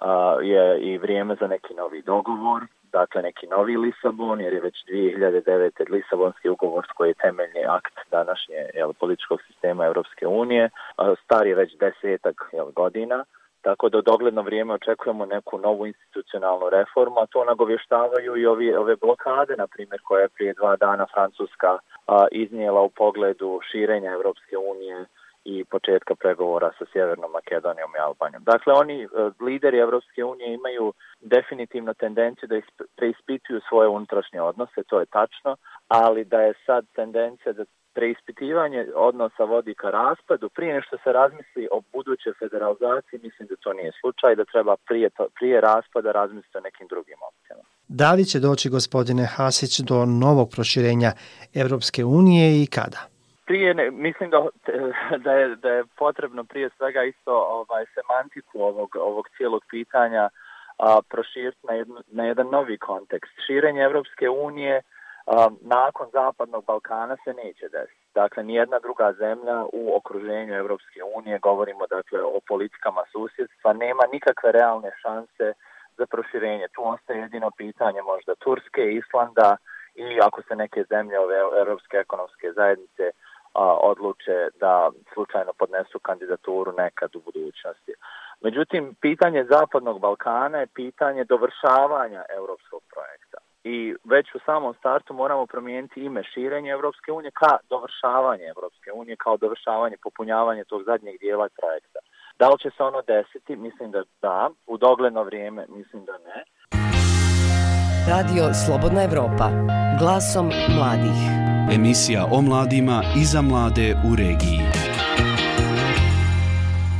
a, 0.00 0.36
je 0.42 0.80
i 0.80 0.98
vrijeme 0.98 1.36
za 1.40 1.46
neki 1.46 1.74
novi 1.74 2.02
dogovor, 2.02 2.62
dakle 2.92 3.22
neki 3.22 3.46
novi 3.46 3.76
Lisabon, 3.76 4.40
jer 4.40 4.52
je 4.52 4.60
već 4.60 4.76
2009. 4.88 5.90
Lisabonski 5.90 6.48
ugovor 6.48 6.86
koji 6.94 7.08
je 7.10 7.22
temeljni 7.24 7.62
akt 7.68 7.96
današnje 8.10 8.60
jel, 8.74 8.92
političkog 8.92 9.40
sistema 9.46 9.86
Europske 9.86 10.26
unije. 10.26 10.70
A, 10.96 11.14
star 11.24 11.46
je 11.46 11.54
već 11.54 11.70
desetak 11.76 12.48
jel, 12.52 12.70
godina. 12.70 13.24
Tako 13.64 13.88
da 13.88 13.98
u 13.98 14.02
dogledno 14.02 14.42
vrijeme 14.42 14.74
očekujemo 14.74 15.26
neku 15.26 15.58
novu 15.58 15.86
institucionalnu 15.86 16.70
reformu, 16.70 17.16
a 17.20 17.26
to 17.26 17.44
nagovještavaju 17.44 18.36
i 18.36 18.46
ovi, 18.46 18.74
ove 18.74 18.96
blokade, 18.96 19.56
na 19.56 19.66
primjer, 19.66 20.00
koje 20.04 20.22
je 20.22 20.28
prije 20.28 20.52
dva 20.52 20.76
dana 20.76 21.06
Francuska 21.14 21.78
a, 22.06 22.26
iznijela 22.32 22.80
u 22.80 22.90
pogledu 22.90 23.60
širenja 23.70 24.10
Evropske 24.10 24.56
unije 24.58 25.04
i 25.44 25.64
početka 25.64 26.14
pregovora 26.14 26.70
sa 26.78 26.84
Sjevernom 26.92 27.30
Makedonijom 27.32 27.92
i 27.96 28.02
Albanijom. 28.06 28.44
Dakle, 28.44 28.72
oni 28.72 29.02
e, 29.02 29.08
lideri 29.40 29.78
Evropske 29.78 30.24
unije 30.24 30.54
imaju 30.54 30.92
definitivno 31.20 31.94
tendenciju 31.94 32.48
da 32.48 32.60
preispituju 32.96 33.60
svoje 33.68 33.88
unutrašnje 33.88 34.40
odnose, 34.42 34.82
to 34.86 35.00
je 35.00 35.06
tačno, 35.06 35.56
ali 35.88 36.24
da 36.24 36.40
je 36.40 36.54
sad 36.66 36.86
tendencija 36.94 37.52
da 37.52 37.64
preispitivanje 37.94 38.86
odnosa 38.94 39.44
vodi 39.44 39.74
ka 39.74 39.90
raspadu, 39.90 40.48
prije 40.48 40.74
nešto 40.74 40.96
se 41.04 41.12
razmisli 41.12 41.68
o 41.72 41.82
budućoj 41.92 42.32
federalizaciji, 42.38 43.20
mislim 43.22 43.48
da 43.48 43.56
to 43.56 43.72
nije 43.72 43.92
slučaj, 44.00 44.36
da 44.36 44.44
treba 44.44 44.76
prije, 44.88 45.10
to, 45.10 45.26
prije 45.38 45.60
raspada 45.60 46.12
razmisliti 46.12 46.58
o 46.58 46.66
nekim 46.68 46.86
drugim 46.86 47.18
opcijama. 47.28 47.62
Da 47.88 48.12
li 48.12 48.24
će 48.24 48.38
doći 48.40 48.68
gospodine 48.68 49.26
Hasić 49.36 49.80
do 49.80 50.04
novog 50.04 50.48
proširenja 50.54 51.10
Evropske 51.54 52.04
unije 52.04 52.62
i 52.62 52.66
kada? 52.66 53.00
Prije, 53.46 53.74
ne, 53.74 53.90
mislim 53.90 54.30
da, 54.30 54.38
da, 55.26 55.32
je, 55.32 55.56
da 55.56 55.68
je 55.68 55.84
potrebno 55.98 56.44
prije 56.44 56.70
svega 56.76 57.04
isto 57.04 57.32
ovaj 57.60 57.84
semantiku 57.94 58.60
ovog, 58.60 58.96
ovog 58.96 59.24
cijelog 59.36 59.62
pitanja 59.70 60.28
a, 60.78 61.00
proširiti 61.10 61.58
na, 61.68 61.74
na 62.06 62.24
jedan 62.24 62.46
novi 62.46 62.78
kontekst. 62.78 63.32
Širenje 63.46 63.82
Evropske 63.82 64.28
unije 64.28 64.82
um, 65.26 65.58
nakon 65.60 66.06
Zapadnog 66.12 66.64
Balkana 66.64 67.16
se 67.24 67.32
neće 67.44 67.68
desiti. 67.68 68.04
Dakle, 68.14 68.42
nijedna 68.42 68.78
druga 68.78 69.12
zemlja 69.12 69.64
u 69.72 69.96
okruženju 69.96 70.54
Evropske 70.54 71.00
unije, 71.16 71.38
govorimo 71.38 71.86
dakle 71.86 72.20
o 72.22 72.38
politikama 72.48 73.02
susjedstva, 73.12 73.72
nema 73.72 74.04
nikakve 74.12 74.52
realne 74.52 74.90
šanse 75.02 75.46
za 75.98 76.06
proširenje. 76.06 76.66
Tu 76.74 76.88
ostaje 76.88 77.20
jedino 77.20 77.50
pitanje 77.56 78.02
možda 78.02 78.34
Turske, 78.34 78.92
Islanda 78.92 79.56
i 79.94 80.20
ako 80.26 80.42
se 80.42 80.54
neke 80.56 80.84
zemlje 80.90 81.18
ove 81.18 81.36
Evropske 81.62 81.96
ekonomske 81.96 82.52
zajednice 82.52 83.10
a, 83.54 83.76
odluče 83.90 84.48
da 84.60 84.90
slučajno 85.14 85.52
podnesu 85.58 85.98
kandidaturu 85.98 86.72
nekad 86.72 87.16
u 87.16 87.20
budućnosti. 87.20 87.92
Međutim, 88.40 88.94
pitanje 89.00 89.44
Zapadnog 89.44 90.00
Balkana 90.00 90.58
je 90.58 90.74
pitanje 90.74 91.24
dovršavanja 91.24 92.22
evropskog 92.38 92.82
projekta 92.94 93.38
i 93.64 93.94
već 94.04 94.34
u 94.34 94.38
samom 94.46 94.74
startu 94.78 95.14
moramo 95.14 95.46
promijeniti 95.46 96.00
ime 96.00 96.22
širenje 96.34 96.70
Evropske 96.70 97.12
unije 97.12 97.30
ka 97.30 97.56
dovršavanje 97.70 98.44
Evropske 98.44 98.92
unije, 98.94 99.16
kao 99.16 99.36
dovršavanje, 99.36 99.96
popunjavanje 100.02 100.64
tog 100.64 100.82
zadnjeg 100.82 101.18
dijela 101.18 101.48
projekta. 101.58 101.98
Da 102.38 102.48
li 102.48 102.58
će 102.58 102.70
se 102.76 102.82
ono 102.82 103.02
desiti? 103.02 103.56
Mislim 103.56 103.90
da 103.90 104.02
da. 104.22 104.50
U 104.66 104.76
dogledno 104.78 105.22
vrijeme 105.22 105.66
mislim 105.68 106.04
da 106.04 106.12
ne. 106.12 106.38
Radio 108.12 108.44
Slobodna 108.66 109.02
Evropa. 109.02 109.46
Glasom 110.00 110.46
mladih. 110.76 111.18
Emisija 111.76 112.22
o 112.32 112.42
mladima 112.42 113.02
i 113.20 113.24
za 113.24 113.42
mlade 113.42 113.94
u 114.08 114.10
regiji. 114.16 114.60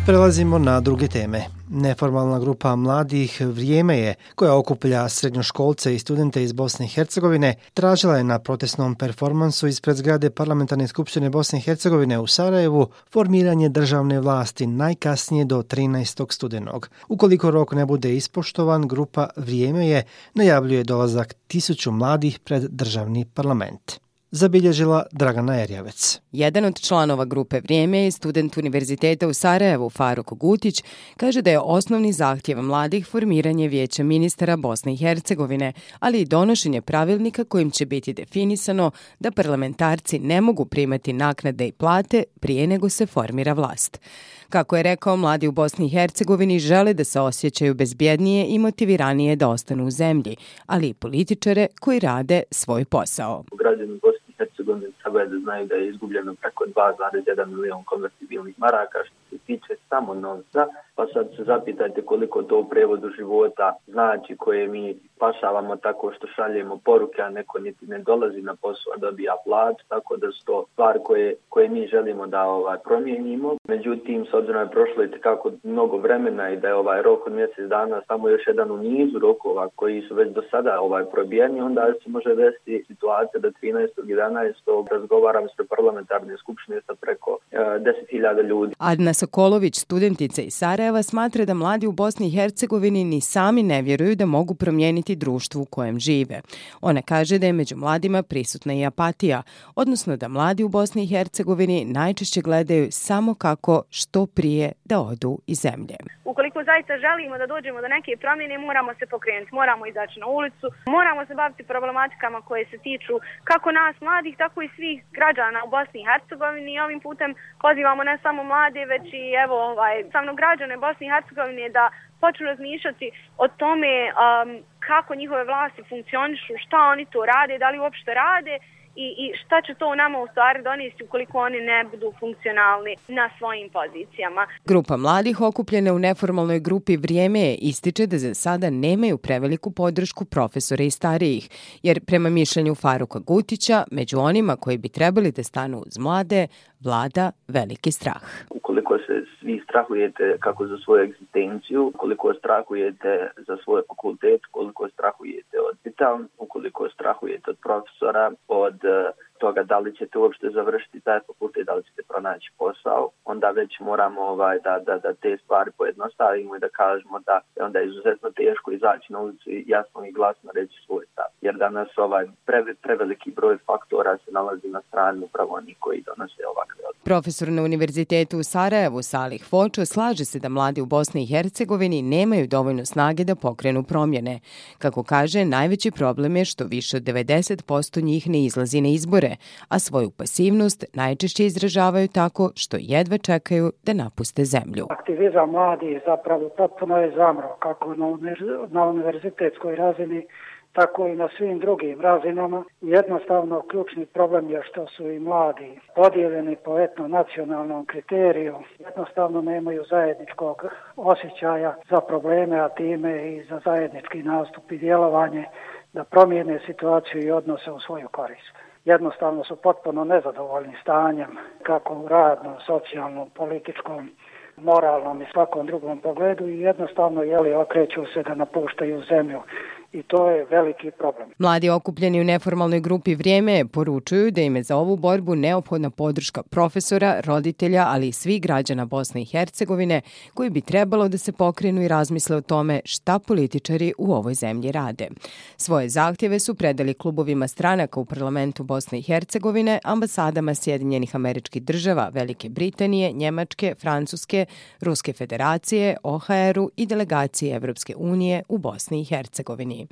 Prelazimo 0.07 0.59
na 0.59 0.81
druge 0.81 1.09
teme. 1.09 1.54
Neformalna 1.71 2.39
grupa 2.39 2.77
mladih 2.77 3.41
Vrijeme 3.41 3.99
je, 3.99 4.15
koja 4.35 4.55
okuplja 4.55 5.09
srednjoškolce 5.09 5.95
i 5.95 5.99
studente 5.99 6.43
iz 6.43 6.53
Bosne 6.53 6.87
i 6.87 6.89
Hercegovine, 6.89 7.55
tražila 7.75 8.17
je 8.17 8.25
na 8.25 8.39
protestnom 8.39 8.95
performansu 8.95 9.67
ispred 9.67 9.97
zgrade 9.97 10.31
Parlamentarne 10.31 10.89
skupštine 10.89 11.31
Bosne 11.31 11.59
i 11.59 11.63
Hercegovine 11.63 12.19
u 12.19 12.27
Sarajevu 12.27 12.87
formiranje 13.13 13.69
državne 13.69 14.21
vlasti 14.21 14.67
najkasnije 14.67 15.45
do 15.45 15.63
13. 15.63 16.33
studenog. 16.33 16.89
Ukoliko 17.09 17.51
rok 17.51 17.73
ne 17.73 17.87
bude 17.87 18.17
ispoštovan, 18.17 18.89
grupa 18.89 19.29
Vrijeme 19.37 19.89
je 19.89 20.03
najavljuje 20.35 20.85
dolazak 20.85 21.35
tisuću 21.47 21.93
mladih 21.93 22.39
pred 22.39 22.63
državni 22.63 23.25
parlament 23.25 24.04
zabilježila 24.35 25.07
Dragana 25.13 25.61
Erjavec. 25.63 26.21
Jedan 26.33 26.65
od 26.65 26.81
članova 26.81 27.25
grupe 27.25 27.61
Vrijeme 27.61 27.99
je 27.99 28.11
student 28.11 28.57
Univerziteta 28.57 29.29
u 29.29 29.35
Sarajevu, 29.35 29.91
Faruk 29.91 30.33
Gutić, 30.33 30.83
kaže 31.17 31.43
da 31.43 31.51
je 31.51 31.61
osnovni 31.61 32.13
zahtjev 32.13 32.63
mladih 32.63 33.07
formiranje 33.07 33.69
vijeća 33.69 34.03
ministara 34.03 34.57
Bosne 34.57 34.93
i 34.93 34.97
Hercegovine, 34.97 35.73
ali 36.01 36.21
i 36.21 36.25
donošenje 36.25 36.81
pravilnika 36.81 37.45
kojim 37.45 37.71
će 37.71 37.87
biti 37.87 38.13
definisano 38.13 38.91
da 39.19 39.31
parlamentarci 39.31 40.19
ne 40.19 40.41
mogu 40.41 40.65
primati 40.65 41.13
naknade 41.13 41.67
i 41.67 41.73
plate 41.73 42.23
prije 42.41 42.67
nego 42.67 42.89
se 42.89 43.07
formira 43.07 43.53
vlast. 43.53 44.01
Kako 44.49 44.77
je 44.77 44.83
rekao, 44.83 45.17
mladi 45.17 45.49
u 45.49 45.53
Bosni 45.53 45.87
i 45.87 45.91
Hercegovini 45.91 46.59
žele 46.59 46.95
da 46.95 47.05
se 47.05 47.21
osjećaju 47.21 47.75
bezbjednije 47.75 48.47
i 48.49 48.59
motiviranije 48.59 49.37
da 49.37 49.49
ostanu 49.49 49.87
u 49.87 49.91
zemlji, 49.91 50.37
ali 50.67 50.89
i 50.89 50.95
političare 50.95 51.67
koji 51.81 52.01
rade 52.01 52.43
svoj 52.51 52.85
posao. 52.85 53.45
Građani 53.59 53.99
Bosne 54.03 54.24
Hercegovine 54.39 54.87
treba 55.03 55.25
da 55.25 55.39
znaju 55.39 55.67
da 55.67 55.75
je 55.75 55.89
izgubljeno 55.89 56.35
preko 56.35 56.65
2,1 56.65 57.47
milion 57.47 57.85
konvertibilnih 57.85 58.59
maraka 58.59 58.99
što 59.05 59.24
se 59.31 59.39
tiče 59.39 59.75
samo 59.89 60.15
novca, 60.15 60.67
pa 60.95 61.07
sad 61.07 61.27
se 61.37 61.45
zapitajte 61.45 62.03
koliko 62.03 62.43
to 62.43 62.59
u 62.59 62.69
prevodu 62.69 63.11
života 63.17 63.73
znači 63.87 64.37
koje 64.37 64.69
mi 64.69 64.97
pašavamo 65.19 65.77
tako 65.77 66.13
što 66.17 66.27
šaljemo 66.27 66.79
poruke, 66.85 67.23
a 67.23 67.31
neko 67.31 67.59
niti 67.59 67.87
ne 67.87 67.99
dolazi 67.99 68.43
na 68.43 68.55
posao, 68.55 68.93
a 68.95 68.99
dobija 68.99 69.37
plać, 69.45 69.77
tako 69.89 70.17
da 70.17 70.33
su 70.33 70.45
to 70.45 70.65
stvar 70.73 70.99
koje, 71.05 71.35
koje 71.49 71.69
mi 71.69 71.87
želimo 71.87 72.27
da 72.27 72.43
ovaj 72.43 72.79
promijenimo. 72.79 73.57
Međutim, 73.69 74.27
s 74.31 74.35
obzirom 74.35 74.63
je 74.63 74.71
prošlo 74.71 75.05
i 75.05 75.21
kako 75.21 75.51
mnogo 75.63 75.97
vremena 75.97 76.51
i 76.51 76.57
da 76.57 76.69
je 76.69 76.75
ovaj 76.75 77.03
rok 77.03 77.27
od 77.27 77.33
mjesec 77.33 77.69
dana 77.69 78.01
samo 78.07 78.29
još 78.29 78.43
jedan 78.47 78.71
u 78.71 78.77
nizu 78.77 79.19
rokova 79.19 79.69
koji 79.77 80.03
su 80.09 80.15
već 80.15 80.29
do 80.35 80.43
sada 80.51 80.81
ovaj 80.81 81.05
probijeni, 81.05 81.61
onda 81.61 81.93
se 82.03 82.11
može 82.11 82.35
desiti 82.35 82.85
situacija 82.89 83.41
da 83.41 83.49
13. 83.51 83.89
11. 83.97 84.91
razgovaram 84.91 85.49
s 85.49 85.69
parlamentarne 85.69 86.37
skupštine 86.37 86.81
sa 86.87 86.95
preko 87.01 87.39
eh, 87.51 87.59
e, 87.59 87.79
10.000 88.13 88.43
ljudi. 88.43 88.75
Adna 88.79 89.14
Sokolović, 89.15 89.79
studentica 89.79 90.43
iz 90.43 90.55
Sarajeva, 90.55 91.03
smatra 91.03 91.45
da 91.45 91.55
mladi 91.55 91.87
u 91.87 91.93
Bosni 91.93 92.27
i 92.27 92.31
Hercegovini 92.31 93.05
ni 93.05 93.21
sami 93.21 93.63
ne 93.63 93.83
vjeruju 93.83 94.17
da 94.17 94.27
mogu 94.27 94.55
promijeniti 94.55 95.17
društvu 95.17 95.63
u 95.63 95.65
kojem 95.65 96.01
žive. 96.01 96.41
Ona 96.81 97.03
kaže 97.03 97.39
da 97.39 97.47
je 97.47 97.53
među 97.53 97.77
mladima 97.77 98.23
prisutna 98.23 98.75
i 98.75 98.85
apatija, 98.85 99.43
odnosno 99.75 100.17
da 100.17 100.29
mladi 100.29 100.65
u 100.65 100.69
Bosni 100.69 101.05
i 101.05 101.07
Hercegovini 101.07 101.85
najčešće 101.85 102.41
gledaju 102.41 102.89
samo 102.93 103.35
kako 103.35 103.83
što 103.91 104.27
prije 104.27 104.73
da 104.91 104.97
odu 105.11 105.33
iz 105.47 105.59
zemlje. 105.67 105.97
Ukoliko 106.25 106.65
zaista 106.65 106.99
želimo 106.99 107.39
da 107.39 107.47
dođemo 107.47 107.81
do 107.81 107.89
neke 107.89 108.17
promjene, 108.17 108.59
moramo 108.59 108.95
se 108.95 109.07
pokrenuti, 109.07 109.55
moramo 109.55 109.87
izaći 109.87 110.21
na 110.21 110.27
ulicu, 110.27 110.67
moramo 110.87 111.27
se 111.27 111.35
baviti 111.35 111.71
problematikama 111.73 112.41
koje 112.49 112.65
se 112.71 112.79
tiču 112.79 113.15
kako 113.45 113.73
nas 113.73 114.01
mladih, 114.01 114.37
tako 114.37 114.63
i 114.63 114.73
svih 114.77 115.05
građana 115.19 115.59
u 115.65 115.69
Bosni 115.69 116.01
i 116.01 116.07
Hercegovini 116.11 116.73
i 116.73 116.81
ovim 116.81 117.01
putem 117.01 117.35
pozivamo 117.61 118.03
ne 118.05 118.19
samo 118.23 118.45
mlade, 118.45 118.85
već 118.85 119.07
i 119.13 119.25
evo, 119.45 119.57
ovaj, 119.71 120.05
samo 120.13 120.35
građane 120.35 120.77
Bosne 120.77 121.07
i 121.07 121.11
Hercegovine 121.15 121.69
da 121.69 121.85
počnu 122.21 122.47
razmišljati 122.47 123.07
o 123.45 123.49
tome 123.49 123.95
um, 124.13 124.63
kako 124.89 125.15
njihove 125.15 125.45
vlasti 125.45 125.83
funkcionišu, 125.89 126.53
šta 126.67 126.79
oni 126.93 127.05
to 127.13 127.21
rade, 127.33 127.59
da 127.59 127.71
li 127.71 127.79
uopšte 127.79 128.15
rade 128.15 128.59
i, 128.97 129.07
i 129.23 129.27
šta 129.45 129.63
će 129.67 129.75
to 129.75 129.95
nama 129.95 130.19
u 130.19 130.27
stvari 130.31 130.63
donijeti 130.63 131.05
ukoliko 131.05 131.39
oni 131.39 131.61
ne 131.61 131.85
budu 131.91 132.13
funkcionalni 132.21 132.97
na 133.09 133.31
svojim 133.39 133.71
pozicijama. 133.71 134.47
Grupa 134.65 134.97
mladih 134.97 135.41
okupljene 135.41 135.93
u 135.93 135.99
neformalnoj 135.99 136.61
grupi 136.61 136.97
Vrijeme 136.97 137.41
je 137.41 137.55
ističe 137.55 138.07
da 138.07 138.19
za 138.19 138.35
sada 138.35 138.71
nemaju 138.71 139.19
preveliku 139.19 139.71
podršku 139.71 140.25
profesora 140.25 140.85
i 140.85 140.91
starijih, 140.91 141.49
jer 141.83 142.05
prema 142.05 142.29
mišljenju 142.31 142.75
Faruka 142.75 143.19
Gutića, 143.19 143.85
među 143.91 144.19
onima 144.19 144.57
koji 144.57 144.79
bi 144.79 144.89
trebali 144.89 145.33
da 145.33 145.43
stanu 145.43 145.79
uz 145.87 145.99
mlade, 145.99 146.47
vlada 146.85 147.33
veliki 147.49 147.93
strah. 147.93 148.23
Ukoliko 148.51 148.99
se 148.99 149.25
svi 149.41 149.61
strahujete 149.65 150.37
kako 150.41 150.67
za 150.67 150.77
svoju 150.85 151.03
egzistenciju, 151.03 151.93
koliko 151.97 152.35
strahujete 152.35 153.31
za 153.47 153.57
svoj 153.65 153.83
fakultet, 153.89 154.41
koliko 154.51 154.89
strahujete 154.89 155.57
od 155.69 155.77
pita, 155.83 156.19
ukoliko 156.39 156.89
strahujete 156.89 157.51
od 157.51 157.57
profesora, 157.63 158.33
od 158.49 158.85
eh, 158.85 159.11
toga 159.39 159.63
da 159.63 159.79
li 159.79 159.97
ćete 159.97 160.19
uopšte 160.19 160.51
završiti 160.51 161.01
taj 161.01 161.21
fakultet, 161.27 161.67
da 161.67 161.75
li 161.75 161.83
ćete 161.83 162.03
pronaći 162.09 162.53
posao, 162.59 163.11
onda 163.25 163.51
već 163.51 163.81
moramo 163.81 164.21
ovaj, 164.21 164.59
da, 164.65 164.79
da, 164.87 164.99
da 164.99 165.15
te 165.15 165.37
stvari 165.45 165.71
pojednostavimo 165.79 166.57
i 166.57 166.59
da 166.59 166.69
kažemo 166.69 167.19
da 167.27 167.41
je 167.57 167.65
onda 167.65 167.81
izuzetno 167.81 168.31
teško 168.31 168.71
izaći 168.71 169.13
na 169.13 169.21
ulicu 169.21 169.51
i 169.51 169.65
jasno 169.67 170.05
i 170.05 170.13
glasno 170.13 170.51
reći 170.55 170.83
svoj 170.87 171.05
stav. 171.13 171.27
Jer 171.41 171.55
danas 171.55 171.99
ovaj 171.99 172.27
pre, 172.47 172.65
preveliki 172.83 173.31
broj 173.31 173.59
faktora 173.67 174.17
se 174.17 174.31
nalazi 174.33 174.69
na 174.69 174.81
strani 174.89 175.25
upravo 175.25 175.55
oni 175.55 175.75
koji 175.79 176.05
donose 176.07 176.43
ovakve. 176.47 176.84
Profesor 177.05 177.49
na 177.49 177.63
Univerzitetu 177.63 178.39
u 178.39 178.43
Sarajevu, 178.43 179.03
Salih 179.03 179.45
Fočo, 179.51 179.85
slaže 179.85 180.25
se 180.25 180.39
da 180.39 180.49
mladi 180.49 180.81
u 180.81 180.87
Bosni 180.87 181.23
i 181.23 181.27
Hercegovini 181.27 182.03
nemaju 182.03 182.47
dovoljno 182.47 182.85
snage 182.85 183.25
da 183.25 183.35
pokrenu 183.35 183.83
promjene. 183.83 184.41
Kako 184.79 185.03
kaže, 185.03 185.45
najveći 185.45 185.91
problem 185.91 186.37
je 186.37 186.45
što 186.45 186.65
više 186.65 186.97
od 186.97 187.03
90% 187.03 188.03
njih 188.05 188.29
ne 188.29 188.45
izlazi 188.45 188.81
na 188.81 188.89
izbore, 188.89 189.37
a 189.69 189.79
svoju 189.79 190.11
pasivnost 190.11 190.85
najčešće 190.95 191.47
izražavaju 191.47 192.09
tako 192.09 192.51
što 192.55 192.77
jedva 192.81 193.19
čekaju 193.19 193.73
da 193.83 193.93
napuste 193.93 194.45
zemlju. 194.45 194.87
Aktivizam 194.91 195.51
mladi 195.51 196.01
zapravo 196.07 196.49
potpuno 196.57 196.97
je 196.97 197.13
zamro 197.17 197.57
kako 197.63 197.95
na 198.69 198.83
univerzitetskoj 198.85 199.77
razini, 199.77 200.27
tako 200.75 201.07
i 201.07 201.17
na 201.17 201.29
svim 201.37 201.59
drugim 201.59 202.01
razinama. 202.01 202.65
Jednostavno, 202.81 203.63
ključni 203.63 204.07
problem 204.07 204.51
je 204.51 204.63
što 204.63 204.87
su 204.87 205.11
i 205.11 205.19
mladi 205.19 205.81
podijeljeni 205.95 206.57
po 206.57 206.79
etno-nacionalnom 206.79 207.87
kriteriju. 207.87 208.55
Jednostavno 208.79 209.43
nemaju 209.43 209.85
zajedničkog 209.91 210.67
osjećaja 210.97 211.75
za 211.91 212.01
probleme, 212.01 212.61
a 212.61 212.69
time 212.69 213.35
i 213.35 213.45
za 213.45 213.61
zajednički 213.65 214.23
nastup 214.23 214.73
i 214.73 214.79
djelovanje 214.79 215.45
da 215.93 216.05
promijene 216.05 216.61
situaciju 216.67 217.23
i 217.23 217.31
odnose 217.31 217.71
u 217.71 217.81
svoju 217.81 218.09
korist 218.09 218.55
jednostavno 218.85 219.45
su 219.45 219.57
potpuno 219.57 220.05
nezadovoljni 220.05 220.75
stanjem 220.83 221.37
kako 221.63 221.95
u 221.95 222.09
radnom, 222.09 222.55
socijalnom, 222.67 223.31
političkom, 223.31 224.11
moralnom 224.57 225.23
i 225.23 225.27
svakom 225.33 225.67
drugom 225.67 225.99
pogledu 225.99 226.49
i 226.49 226.61
jednostavno 226.61 227.23
jeli 227.23 227.55
okreću 227.55 228.05
se 228.15 228.23
da 228.23 228.35
napuštaju 228.35 229.03
zemlju 229.03 229.41
i 229.95 230.03
to 230.03 230.31
je 230.31 230.45
veliki 230.45 230.91
problem. 230.99 231.29
Mladi 231.39 231.71
okupljeni 231.71 232.21
u 232.21 232.25
neformalnoj 232.25 232.81
grupi 232.81 233.15
Vrijeme 233.15 233.65
poručuju 233.73 234.31
da 234.31 234.41
im 234.41 234.57
je 234.57 234.63
za 234.63 234.77
ovu 234.77 234.97
borbu 234.97 235.35
neophodna 235.35 235.91
podrška 235.91 236.43
profesora, 236.43 237.21
roditelja, 237.25 237.87
ali 237.89 238.09
i 238.09 238.13
svih 238.13 238.43
građana 238.43 238.85
Bosne 238.85 239.23
i 239.23 239.25
Hercegovine 239.25 240.01
koji 240.35 240.51
bi 240.51 240.61
trebalo 240.61 241.09
da 241.09 241.19
se 241.19 241.33
pokrenu 241.33 241.83
i 241.83 241.89
razmisle 241.89 242.37
o 242.37 242.41
tome 242.41 242.81
šta 242.85 243.19
političari 243.19 243.93
u 243.99 244.13
ovoj 244.13 244.35
zemlji 244.35 244.73
rade. 244.73 245.09
Svoje 245.57 245.89
zahtjeve 245.89 246.39
su 246.39 246.55
predali 246.55 246.95
klubovima 246.95 247.49
stranaka 247.49 248.01
u 248.01 248.05
parlamentu 248.05 248.65
Bosne 248.65 248.99
i 248.99 249.03
Hercegovine, 249.03 249.79
ambasadama 249.85 250.55
Sjedinjenih 250.55 251.17
američkih 251.17 251.63
država, 251.63 252.09
Velike 252.13 252.49
Britanije, 252.49 253.13
Njemačke, 253.13 253.75
Francuske, 253.81 254.47
Ruske 254.81 255.13
federacije, 255.13 255.97
OHR-u 256.03 256.71
i 256.77 256.87
delegacije 256.87 257.57
Evropske 257.57 257.95
unije 257.97 258.43
u 258.49 258.59
Bosni 258.59 259.01
i 259.01 259.05
Hercegovini. 259.05 259.84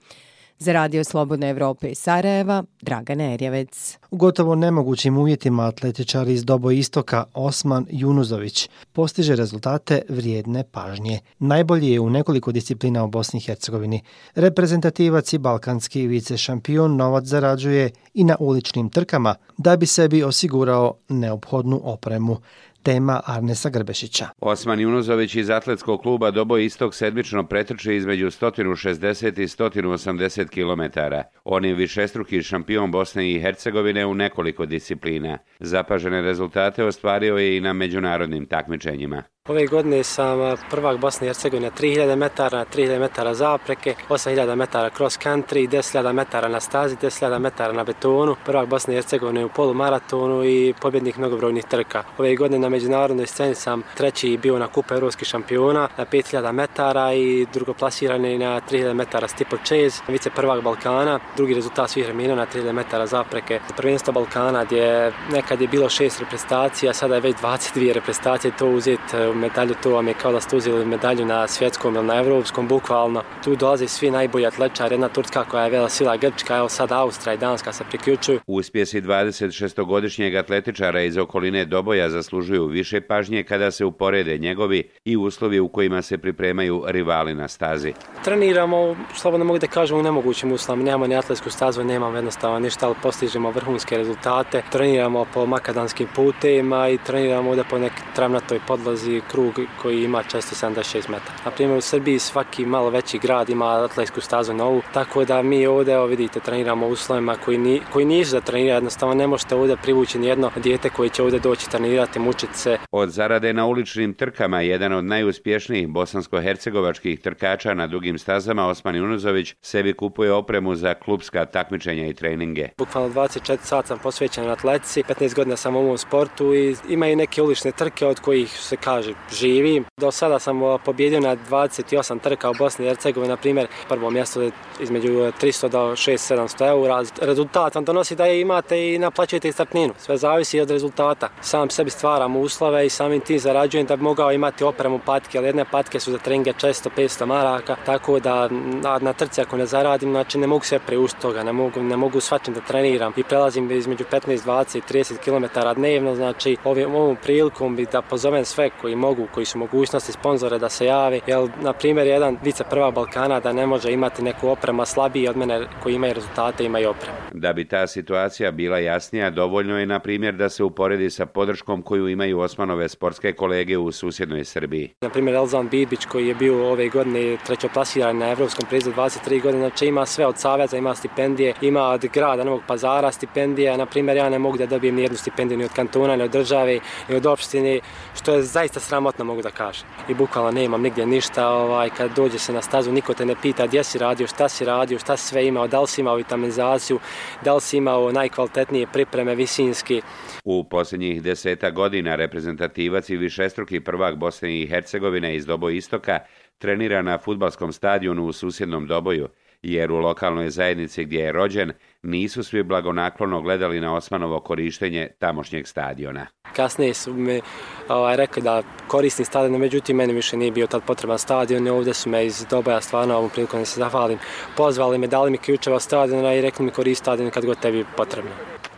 Za 0.59 0.72
Radio 0.72 1.05
Slobodna 1.05 1.48
Evropa 1.48 1.88
i 1.88 1.94
Sarajeva, 1.94 2.64
Dragana 2.83 3.33
Erjavec. 3.33 3.98
U 4.11 4.16
gotovo 4.16 4.55
nemogućim 4.55 5.18
uvjetima 5.18 5.66
atletičar 5.66 6.28
iz 6.28 6.44
Dobo 6.44 6.70
Istoka 6.70 7.24
Osman 7.35 7.87
Junuzović 7.90 8.68
postiže 8.92 9.37
rezultate 9.37 10.02
vrijedne 10.09 10.64
pažnje. 10.64 11.18
Najbolji 11.38 11.90
je 11.90 12.00
u 12.00 12.11
nekoliko 12.11 12.52
disciplina 12.52 13.05
u 13.05 13.09
Bosni 13.09 13.38
i 13.38 13.42
Hercegovini. 13.42 14.02
Reprezentativac 14.35 15.33
i 15.33 15.38
balkanski 15.38 16.07
vice 16.07 16.37
šampion 16.37 16.96
novac 16.96 17.24
zarađuje 17.24 17.90
i 18.14 18.24
na 18.24 18.37
uličnim 18.40 18.90
trkama 18.90 19.35
da 19.59 19.76
bi 19.76 19.87
sebi 19.87 20.22
osigurao 20.22 20.94
neophodnu 21.09 21.81
opremu 21.85 22.37
tema 22.83 23.21
Arnesa 23.27 23.71
Grbešića. 23.71 24.29
Osman 24.40 24.81
Junozović 24.81 25.35
iz 25.35 25.51
atletskog 25.51 26.03
kluba 26.03 26.31
Doboj 26.31 26.64
Istok 26.64 26.95
sedmično 26.95 27.47
pretrče 27.47 27.97
između 27.97 28.27
160 28.27 29.40
i 29.40 29.47
180 29.47 30.49
km. 30.49 30.99
On 31.45 31.64
je 31.64 31.75
višestruki 31.75 32.42
šampion 32.42 32.90
Bosne 32.90 33.31
i 33.31 33.40
Hercegovine 33.40 34.07
u 34.07 34.14
nekoliko 34.14 34.66
disciplina. 34.66 35.38
Zapažene 35.61 36.23
rezultate 36.23 36.85
ostvario 36.85 37.37
je 37.37 37.57
i 37.57 37.61
na 37.61 37.73
međunarodnim 37.73 38.47
takmičenjima. 38.47 39.23
Ove 39.48 39.66
godine 39.66 40.05
sam 40.05 40.57
prvak 40.70 40.98
Bosne 40.98 41.26
i 41.26 41.28
Hercegovine 41.28 41.70
3000 41.70 42.16
metara, 42.16 42.64
3000 42.74 42.98
metara 42.98 43.35
zapreke, 43.35 43.94
8000 44.09 44.55
metara 44.55 44.90
cross 44.90 45.18
country, 45.18 45.68
10.000 45.68 46.12
metara 46.12 46.48
na 46.48 46.61
stazi, 46.61 46.96
10.000 46.96 47.38
metara 47.38 47.72
na 47.72 47.85
betonu, 47.85 48.37
prvak 48.44 48.68
Bosne 48.68 48.94
i 48.94 48.96
Hercegovine 48.96 49.44
u 49.44 49.48
polumaratonu 49.48 50.44
i 50.44 50.74
pobjednik 50.81 51.16
mnogobrojnih 51.16 51.64
trka. 51.64 52.02
Ove 52.18 52.37
godine 52.37 52.59
na 52.59 52.68
međunarodnoj 52.68 53.26
sceni 53.26 53.55
sam 53.55 53.83
treći 53.96 54.38
bio 54.42 54.59
na 54.59 54.68
kupa 54.68 54.94
evropskih 54.94 55.28
šampiona 55.28 55.88
na 55.96 56.07
5000 56.07 56.52
metara 56.52 57.12
i 57.12 57.46
drugoplasirani 57.52 58.38
na 58.38 58.61
3000 58.70 58.94
metara 58.94 59.28
Stipo 59.28 59.57
chase, 59.57 60.02
vice 60.09 60.31
prvak 60.31 60.62
Balkana, 60.62 61.18
drugi 61.37 61.55
rezultat 61.55 61.90
svih 61.90 62.05
vremena 62.05 62.35
na 62.35 62.46
3000 62.46 62.72
metara 62.72 63.07
zapreke. 63.07 63.61
Prvenstvo 63.76 64.12
Balkana 64.12 64.64
gdje 64.64 65.12
nekad 65.33 65.61
je 65.61 65.68
bilo 65.68 65.88
šest 65.88 66.20
reprezentacija, 66.20 66.92
sada 66.92 67.14
je 67.14 67.20
već 67.20 67.37
22 67.37 67.92
reprezentacije, 67.92 68.57
to 68.59 68.66
uzeti 68.66 69.16
e, 69.16 69.32
medalju, 69.35 69.75
to 69.83 69.90
vam 69.90 70.09
je 70.09 70.14
kao 70.14 70.33
da 70.33 70.40
ste 70.40 70.57
uzeli 70.57 70.85
medalju 70.87 71.27
na 71.27 71.49
svjetskom 71.49 71.97
ili 71.97 72.07
na 72.07 72.16
evropskom, 72.16 72.68
bukvalno. 72.68 73.23
Tu 73.45 73.57
dolaze 73.57 73.88
svi 73.88 74.11
najbolji 74.11 74.47
atlečari, 74.47 74.95
jedna 74.95 75.09
Turska 75.09 75.45
koja 75.45 75.64
je 75.64 75.71
vela 75.71 75.88
sila 75.88 76.16
Grčka, 76.16 76.57
evo 76.57 76.68
sad 76.68 76.92
Austrija 76.92 77.35
i 77.35 77.38
Danska 77.38 77.73
se 77.73 77.85
priključuju. 77.88 78.40
Uspjesi 78.47 79.01
26-godišnjeg 79.01 80.38
atletičara 80.38 81.03
iz 81.03 81.16
okoline 81.16 81.64
Doboja 81.64 82.11
zaslužuju 82.11 82.66
više 82.66 83.01
pažnje 83.01 83.42
kada 83.42 83.71
se 83.71 83.85
uporede 83.85 84.38
njegovi 84.38 84.90
i 85.05 85.16
uslovi 85.16 85.61
u 85.61 85.68
kojima 85.68 86.03
se 86.03 86.18
pripremaju 86.18 86.85
rivali 86.87 87.35
na 87.35 87.49
stazi. 87.49 87.92
Treniramo, 88.25 88.97
slobodno 89.14 89.45
mogu 89.45 89.59
da 89.59 89.66
kažem, 89.66 89.99
u 89.99 90.03
nemogućim 90.03 90.53
uslovima. 90.53 90.85
Nemamo 90.85 91.07
ni 91.07 91.16
atletsku 91.16 91.51
stazu, 91.51 91.85
nemamo 91.85 92.16
jednostavno 92.16 92.59
ništa, 92.59 92.87
ali 92.87 92.97
postižemo 93.03 93.51
vrhunske 93.51 93.97
rezultate. 93.97 94.62
Treniramo 94.73 95.27
po 95.35 95.47
makadanskim 95.47 96.09
putevima 96.14 96.88
i 96.88 96.99
treniramo 96.99 97.49
ovdje 97.49 97.64
po 97.71 97.79
nek 97.79 97.92
travnatoj 98.14 98.61
podlozi 98.66 99.22
krug 99.31 99.61
koji 99.83 100.05
ima 100.05 100.23
476 100.23 101.09
metara. 101.09 101.35
Na 101.45 101.51
primjer 101.51 101.79
u 101.79 101.81
Srbiji 101.81 102.19
svaki 102.19 102.67
malo 102.67 102.91
veći 102.91 103.19
grad 103.19 103.51
ima 103.51 103.85
atletsku 103.85 104.21
stazu 104.21 104.55
novu, 104.55 104.83
tako 104.95 105.25
da 105.25 105.43
mi 105.43 105.67
ovdje, 105.67 105.95
evo 105.95 106.07
vidite, 106.07 106.41
treniramo 106.41 106.87
u 106.87 106.91
uslovima 106.91 107.37
koji, 107.45 107.59
ni, 107.59 107.81
koji 107.93 108.05
nisu 108.05 108.31
za 108.31 108.41
trenirati, 108.41 108.77
jednostavno 108.77 109.15
ne 109.15 109.27
možete 109.27 109.55
ovdje 109.55 109.77
privući 109.77 110.19
nijedno 110.19 110.51
dijete 110.57 110.91
koji 110.91 111.11
će 111.11 111.23
ovdje 111.23 111.41
doći 111.41 111.71
trenirati, 111.71 112.19
mučiti 112.19 112.59
se. 112.59 112.79
Od 112.91 113.11
zarade 113.11 113.53
na 113.53 113.67
uličnim 113.67 114.15
trkama, 114.15 114.61
jedan 114.61 114.93
od 114.93 115.05
najuspješnijih 115.05 115.89
bosansko-hercegovačkih 115.89 117.21
trkača 117.21 117.75
na 117.75 117.87
dugim 117.87 118.19
stazama, 118.19 118.69
Osman 118.69 118.97
Junuzović, 118.97 119.55
sebi 119.61 119.93
kupuje 119.93 120.33
opremu 120.33 120.75
za 120.75 120.95
klubska 120.95 121.45
takmičenja 121.45 122.07
i 122.07 122.15
treninge. 122.15 122.69
Bukvalno 122.79 123.09
24 123.09 123.59
sat 123.63 123.87
sam 123.87 123.99
posvećen 123.99 124.51
atletici, 124.51 125.03
15 125.03 125.35
godina 125.35 125.57
sam 125.57 125.77
u 125.77 125.79
ovom 125.79 125.99
sportu 125.99 126.55
i 126.55 126.77
imaju 126.89 127.17
neke 127.17 127.43
ulične 127.43 127.73
trke 127.73 128.07
od 128.07 128.21
kojih 128.21 128.51
se 128.51 128.77
kaže 128.77 129.12
živim. 129.33 129.85
Do 130.01 130.11
sada 130.11 130.38
sam 130.38 130.61
pobjedio 130.85 131.20
na 131.20 131.37
28 131.37 132.20
trka 132.20 132.51
u 132.51 132.55
Bosni 132.59 132.85
i 132.85 132.88
Hercegovini, 132.88 133.29
na 133.29 133.37
primjer, 133.37 133.66
prvo 133.88 134.11
mjesto 134.11 134.42
je 134.42 134.51
između 134.81 135.09
300 135.09 135.68
do 135.68 135.79
600-700 135.79 136.68
eura. 136.68 137.03
Rezultat 137.20 137.75
vam 137.75 137.85
donosi 137.85 138.16
da 138.16 138.27
je 138.27 138.40
imate 138.40 138.94
i 138.94 138.98
naplaćujete 138.98 139.48
i 139.48 139.53
startninu. 139.53 139.94
Sve 139.98 140.16
zavisi 140.16 140.61
od 140.61 140.70
rezultata. 140.70 141.29
Sam 141.40 141.70
sebi 141.70 141.90
stvaram 141.90 142.37
uslove 142.37 142.87
i 142.87 142.90
samim 142.90 143.20
tim 143.20 143.38
zarađujem 143.38 143.87
da 143.87 143.96
bi 143.96 144.03
mogao 144.03 144.33
imati 144.33 144.64
opremu 144.64 145.01
patke, 145.05 145.38
ali 145.38 145.46
jedne 145.46 145.64
patke 145.64 146.01
su 146.01 146.12
za 146.12 146.18
treninge 146.18 146.53
često 146.53 146.90
500 146.96 147.27
maraka, 147.27 147.77
tako 147.87 148.20
da 148.20 148.48
na, 148.83 148.98
na 148.98 149.12
trci 149.12 149.40
ako 149.40 149.57
ne 149.57 149.66
zaradim, 149.66 150.11
znači 150.11 150.38
ne 150.38 150.46
mogu 150.46 150.64
sve 150.64 150.79
preušti 150.79 151.20
toga, 151.20 151.42
ne 151.42 151.53
mogu, 151.53 151.83
ne 151.83 151.96
mogu 151.96 152.20
svačim 152.20 152.55
da 152.55 152.61
treniram 152.61 153.12
i 153.16 153.22
prelazim 153.22 153.70
između 153.70 154.05
15, 154.11 154.44
20 154.44 154.79
i 154.79 154.81
30 154.81 155.16
km 155.25 155.81
dnevno, 155.81 156.14
znači 156.14 156.57
ovim, 156.64 156.94
ovom 156.94 157.16
prilikom 157.22 157.77
bi 157.77 157.87
da 157.87 158.03
pozovem 158.03 158.44
sve 158.44 158.70
koji 158.81 158.96
mogu, 159.03 159.27
koji 159.35 159.47
su 159.47 159.59
mogućnosti 159.59 160.12
sponzore 160.12 160.59
da 160.59 160.69
se 160.69 160.87
jave, 160.87 161.21
jer 161.27 161.49
na 161.62 161.73
primjer 161.73 162.07
jedan 162.07 162.38
vice 162.45 162.65
prva 162.71 162.91
Balkana 162.91 163.41
da 163.41 163.53
ne 163.53 163.67
može 163.67 163.93
imati 163.93 164.23
neku 164.23 164.49
oprema 164.49 164.87
slabiji 164.87 165.29
od 165.29 165.37
mene 165.37 165.67
koji 165.83 165.95
imaju 165.95 166.15
rezultate, 166.15 166.65
imaju 166.65 166.91
opremu. 166.91 167.17
Da 167.33 167.53
bi 167.53 167.69
ta 167.69 167.87
situacija 167.87 168.51
bila 168.51 168.79
jasnija, 168.79 169.31
dovoljno 169.31 169.79
je 169.79 169.87
na 169.87 169.99
primjer 169.99 170.35
da 170.35 170.49
se 170.49 170.65
uporedi 170.65 171.11
sa 171.11 171.27
podrškom 171.27 171.83
koju 171.83 172.09
imaju 172.09 172.41
Osmanove 172.41 172.88
sportske 172.88 173.33
kolege 173.33 173.79
u 173.79 173.93
susjednoj 173.93 174.45
Srbiji. 174.45 174.91
Na 175.01 175.11
primjer 175.11 175.37
Elzan 175.37 175.69
Bibić 175.69 176.07
koji 176.07 176.29
je 176.29 176.35
bio 176.35 176.71
ove 176.71 176.88
godine 176.88 177.37
trećoplasiran 177.47 178.19
na 178.19 178.31
Evropskom 178.31 178.67
prizu 178.69 178.93
23 178.93 179.43
godine, 179.43 179.69
znači 179.69 179.87
ima 179.87 180.07
sve 180.07 180.27
od 180.27 180.38
saveza, 180.38 180.77
ima 180.77 180.95
stipendije, 180.95 181.55
ima 181.61 181.83
od 181.83 182.07
grada 182.15 182.45
Novog 182.45 182.62
pazara 182.67 183.12
stipendije, 183.12 183.77
na 183.77 183.87
primjer 183.87 184.17
ja 184.17 184.29
ne 184.29 184.38
mogu 184.38 184.59
da 184.59 184.67
dobijem 184.67 184.95
ni 184.95 185.03
jednu 185.03 185.19
stipendiju 185.19 185.59
ni 185.59 185.65
od 185.65 185.73
kantona, 185.73 186.17
ni 186.17 186.23
od 186.23 186.31
države, 186.31 186.81
ni 187.09 187.17
od 187.17 187.27
opštine, 187.27 187.81
što 188.15 188.35
je 188.35 188.43
zaista 188.43 188.81
sramotno 188.92 189.24
mogu 189.24 189.42
da 189.42 189.50
kažem. 189.50 189.88
I 190.09 190.14
bukvalno 190.14 190.50
nemam 190.50 190.83
nigdje 190.83 191.07
ništa, 191.07 191.48
ovaj, 191.48 191.90
kad 191.90 192.16
dođe 192.16 192.38
se 192.38 192.52
na 192.52 192.62
stazu, 192.62 192.92
niko 192.92 193.14
te 193.14 193.26
ne 193.26 193.35
pita 193.42 193.66
gdje 193.66 193.85
si 193.85 193.98
radio, 193.98 194.26
šta 194.26 194.48
si 194.48 194.64
radio, 194.64 194.98
šta 194.98 195.16
si 195.16 195.26
sve 195.26 195.46
imao, 195.46 195.68
da 195.68 195.81
li 195.81 195.87
si 195.87 196.00
imao 196.00 196.16
vitaminizaciju, 196.16 196.98
da 197.44 197.55
li 197.55 197.61
si 197.61 197.76
imao 197.76 198.12
najkvalitetnije 198.12 198.87
pripreme 198.92 199.35
visinski. 199.35 200.02
U 200.44 200.64
posljednjih 200.64 201.22
deseta 201.22 201.70
godina 201.70 202.16
reprezentativac 202.16 203.11
i 203.11 203.16
višestruki 203.16 203.81
prvak 203.81 204.16
Bosne 204.16 204.61
i 204.61 204.66
Hercegovine 204.66 205.37
iz 205.37 205.46
Dobo 205.46 205.70
Istoka 205.70 206.18
trenira 206.59 207.02
na 207.02 207.18
futbalskom 207.18 207.72
stadionu 207.72 208.26
u 208.26 208.33
susjednom 208.33 208.87
Doboju, 208.87 209.28
jer 209.62 209.92
u 209.92 209.98
lokalnoj 209.98 210.50
zajednici 210.50 211.05
gdje 211.05 211.18
je 211.18 211.33
rođen 211.33 211.72
nisu 212.03 212.45
svi 212.45 212.62
blagonaklono 212.62 213.43
gledali 213.43 213.81
na 213.81 213.95
Osmanovo 213.95 214.41
korištenje 214.41 215.09
tamošnjeg 215.19 215.67
stadiona. 215.67 216.27
Kasnije 216.57 216.95
su 216.95 217.15
mi 217.15 217.41
ovaj, 217.88 218.17
rekli 218.17 218.43
da 218.43 218.62
koristim 218.88 219.25
stadion, 219.25 219.61
međutim 219.61 219.97
meni 219.97 220.12
više 220.12 220.37
nije 220.37 220.51
bio 220.51 220.67
tad 220.67 220.83
potreban 220.87 221.19
stadion 221.19 221.67
i 221.67 221.71
ovdje 221.71 221.95
su 221.95 222.11
me 222.11 222.27
iz 222.27 222.47
Doboja 222.51 222.81
stvarno 222.81 223.17
ovom 223.17 223.31
prilikom 223.31 223.61
da 223.61 223.65
se 223.65 223.81
zahvalim. 223.81 224.19
Pozvali 224.57 224.99
me, 224.99 225.07
dali 225.07 225.31
mi 225.31 225.38
ključeva 225.38 225.81
stadiona 225.81 226.35
i 226.35 226.41
rekli 226.41 226.65
mi 226.65 226.71
koristi 226.71 227.03
stadion 227.03 227.31
kad 227.31 227.47
god 227.47 227.61
tebi 227.61 227.85
potrebno. 227.97 228.31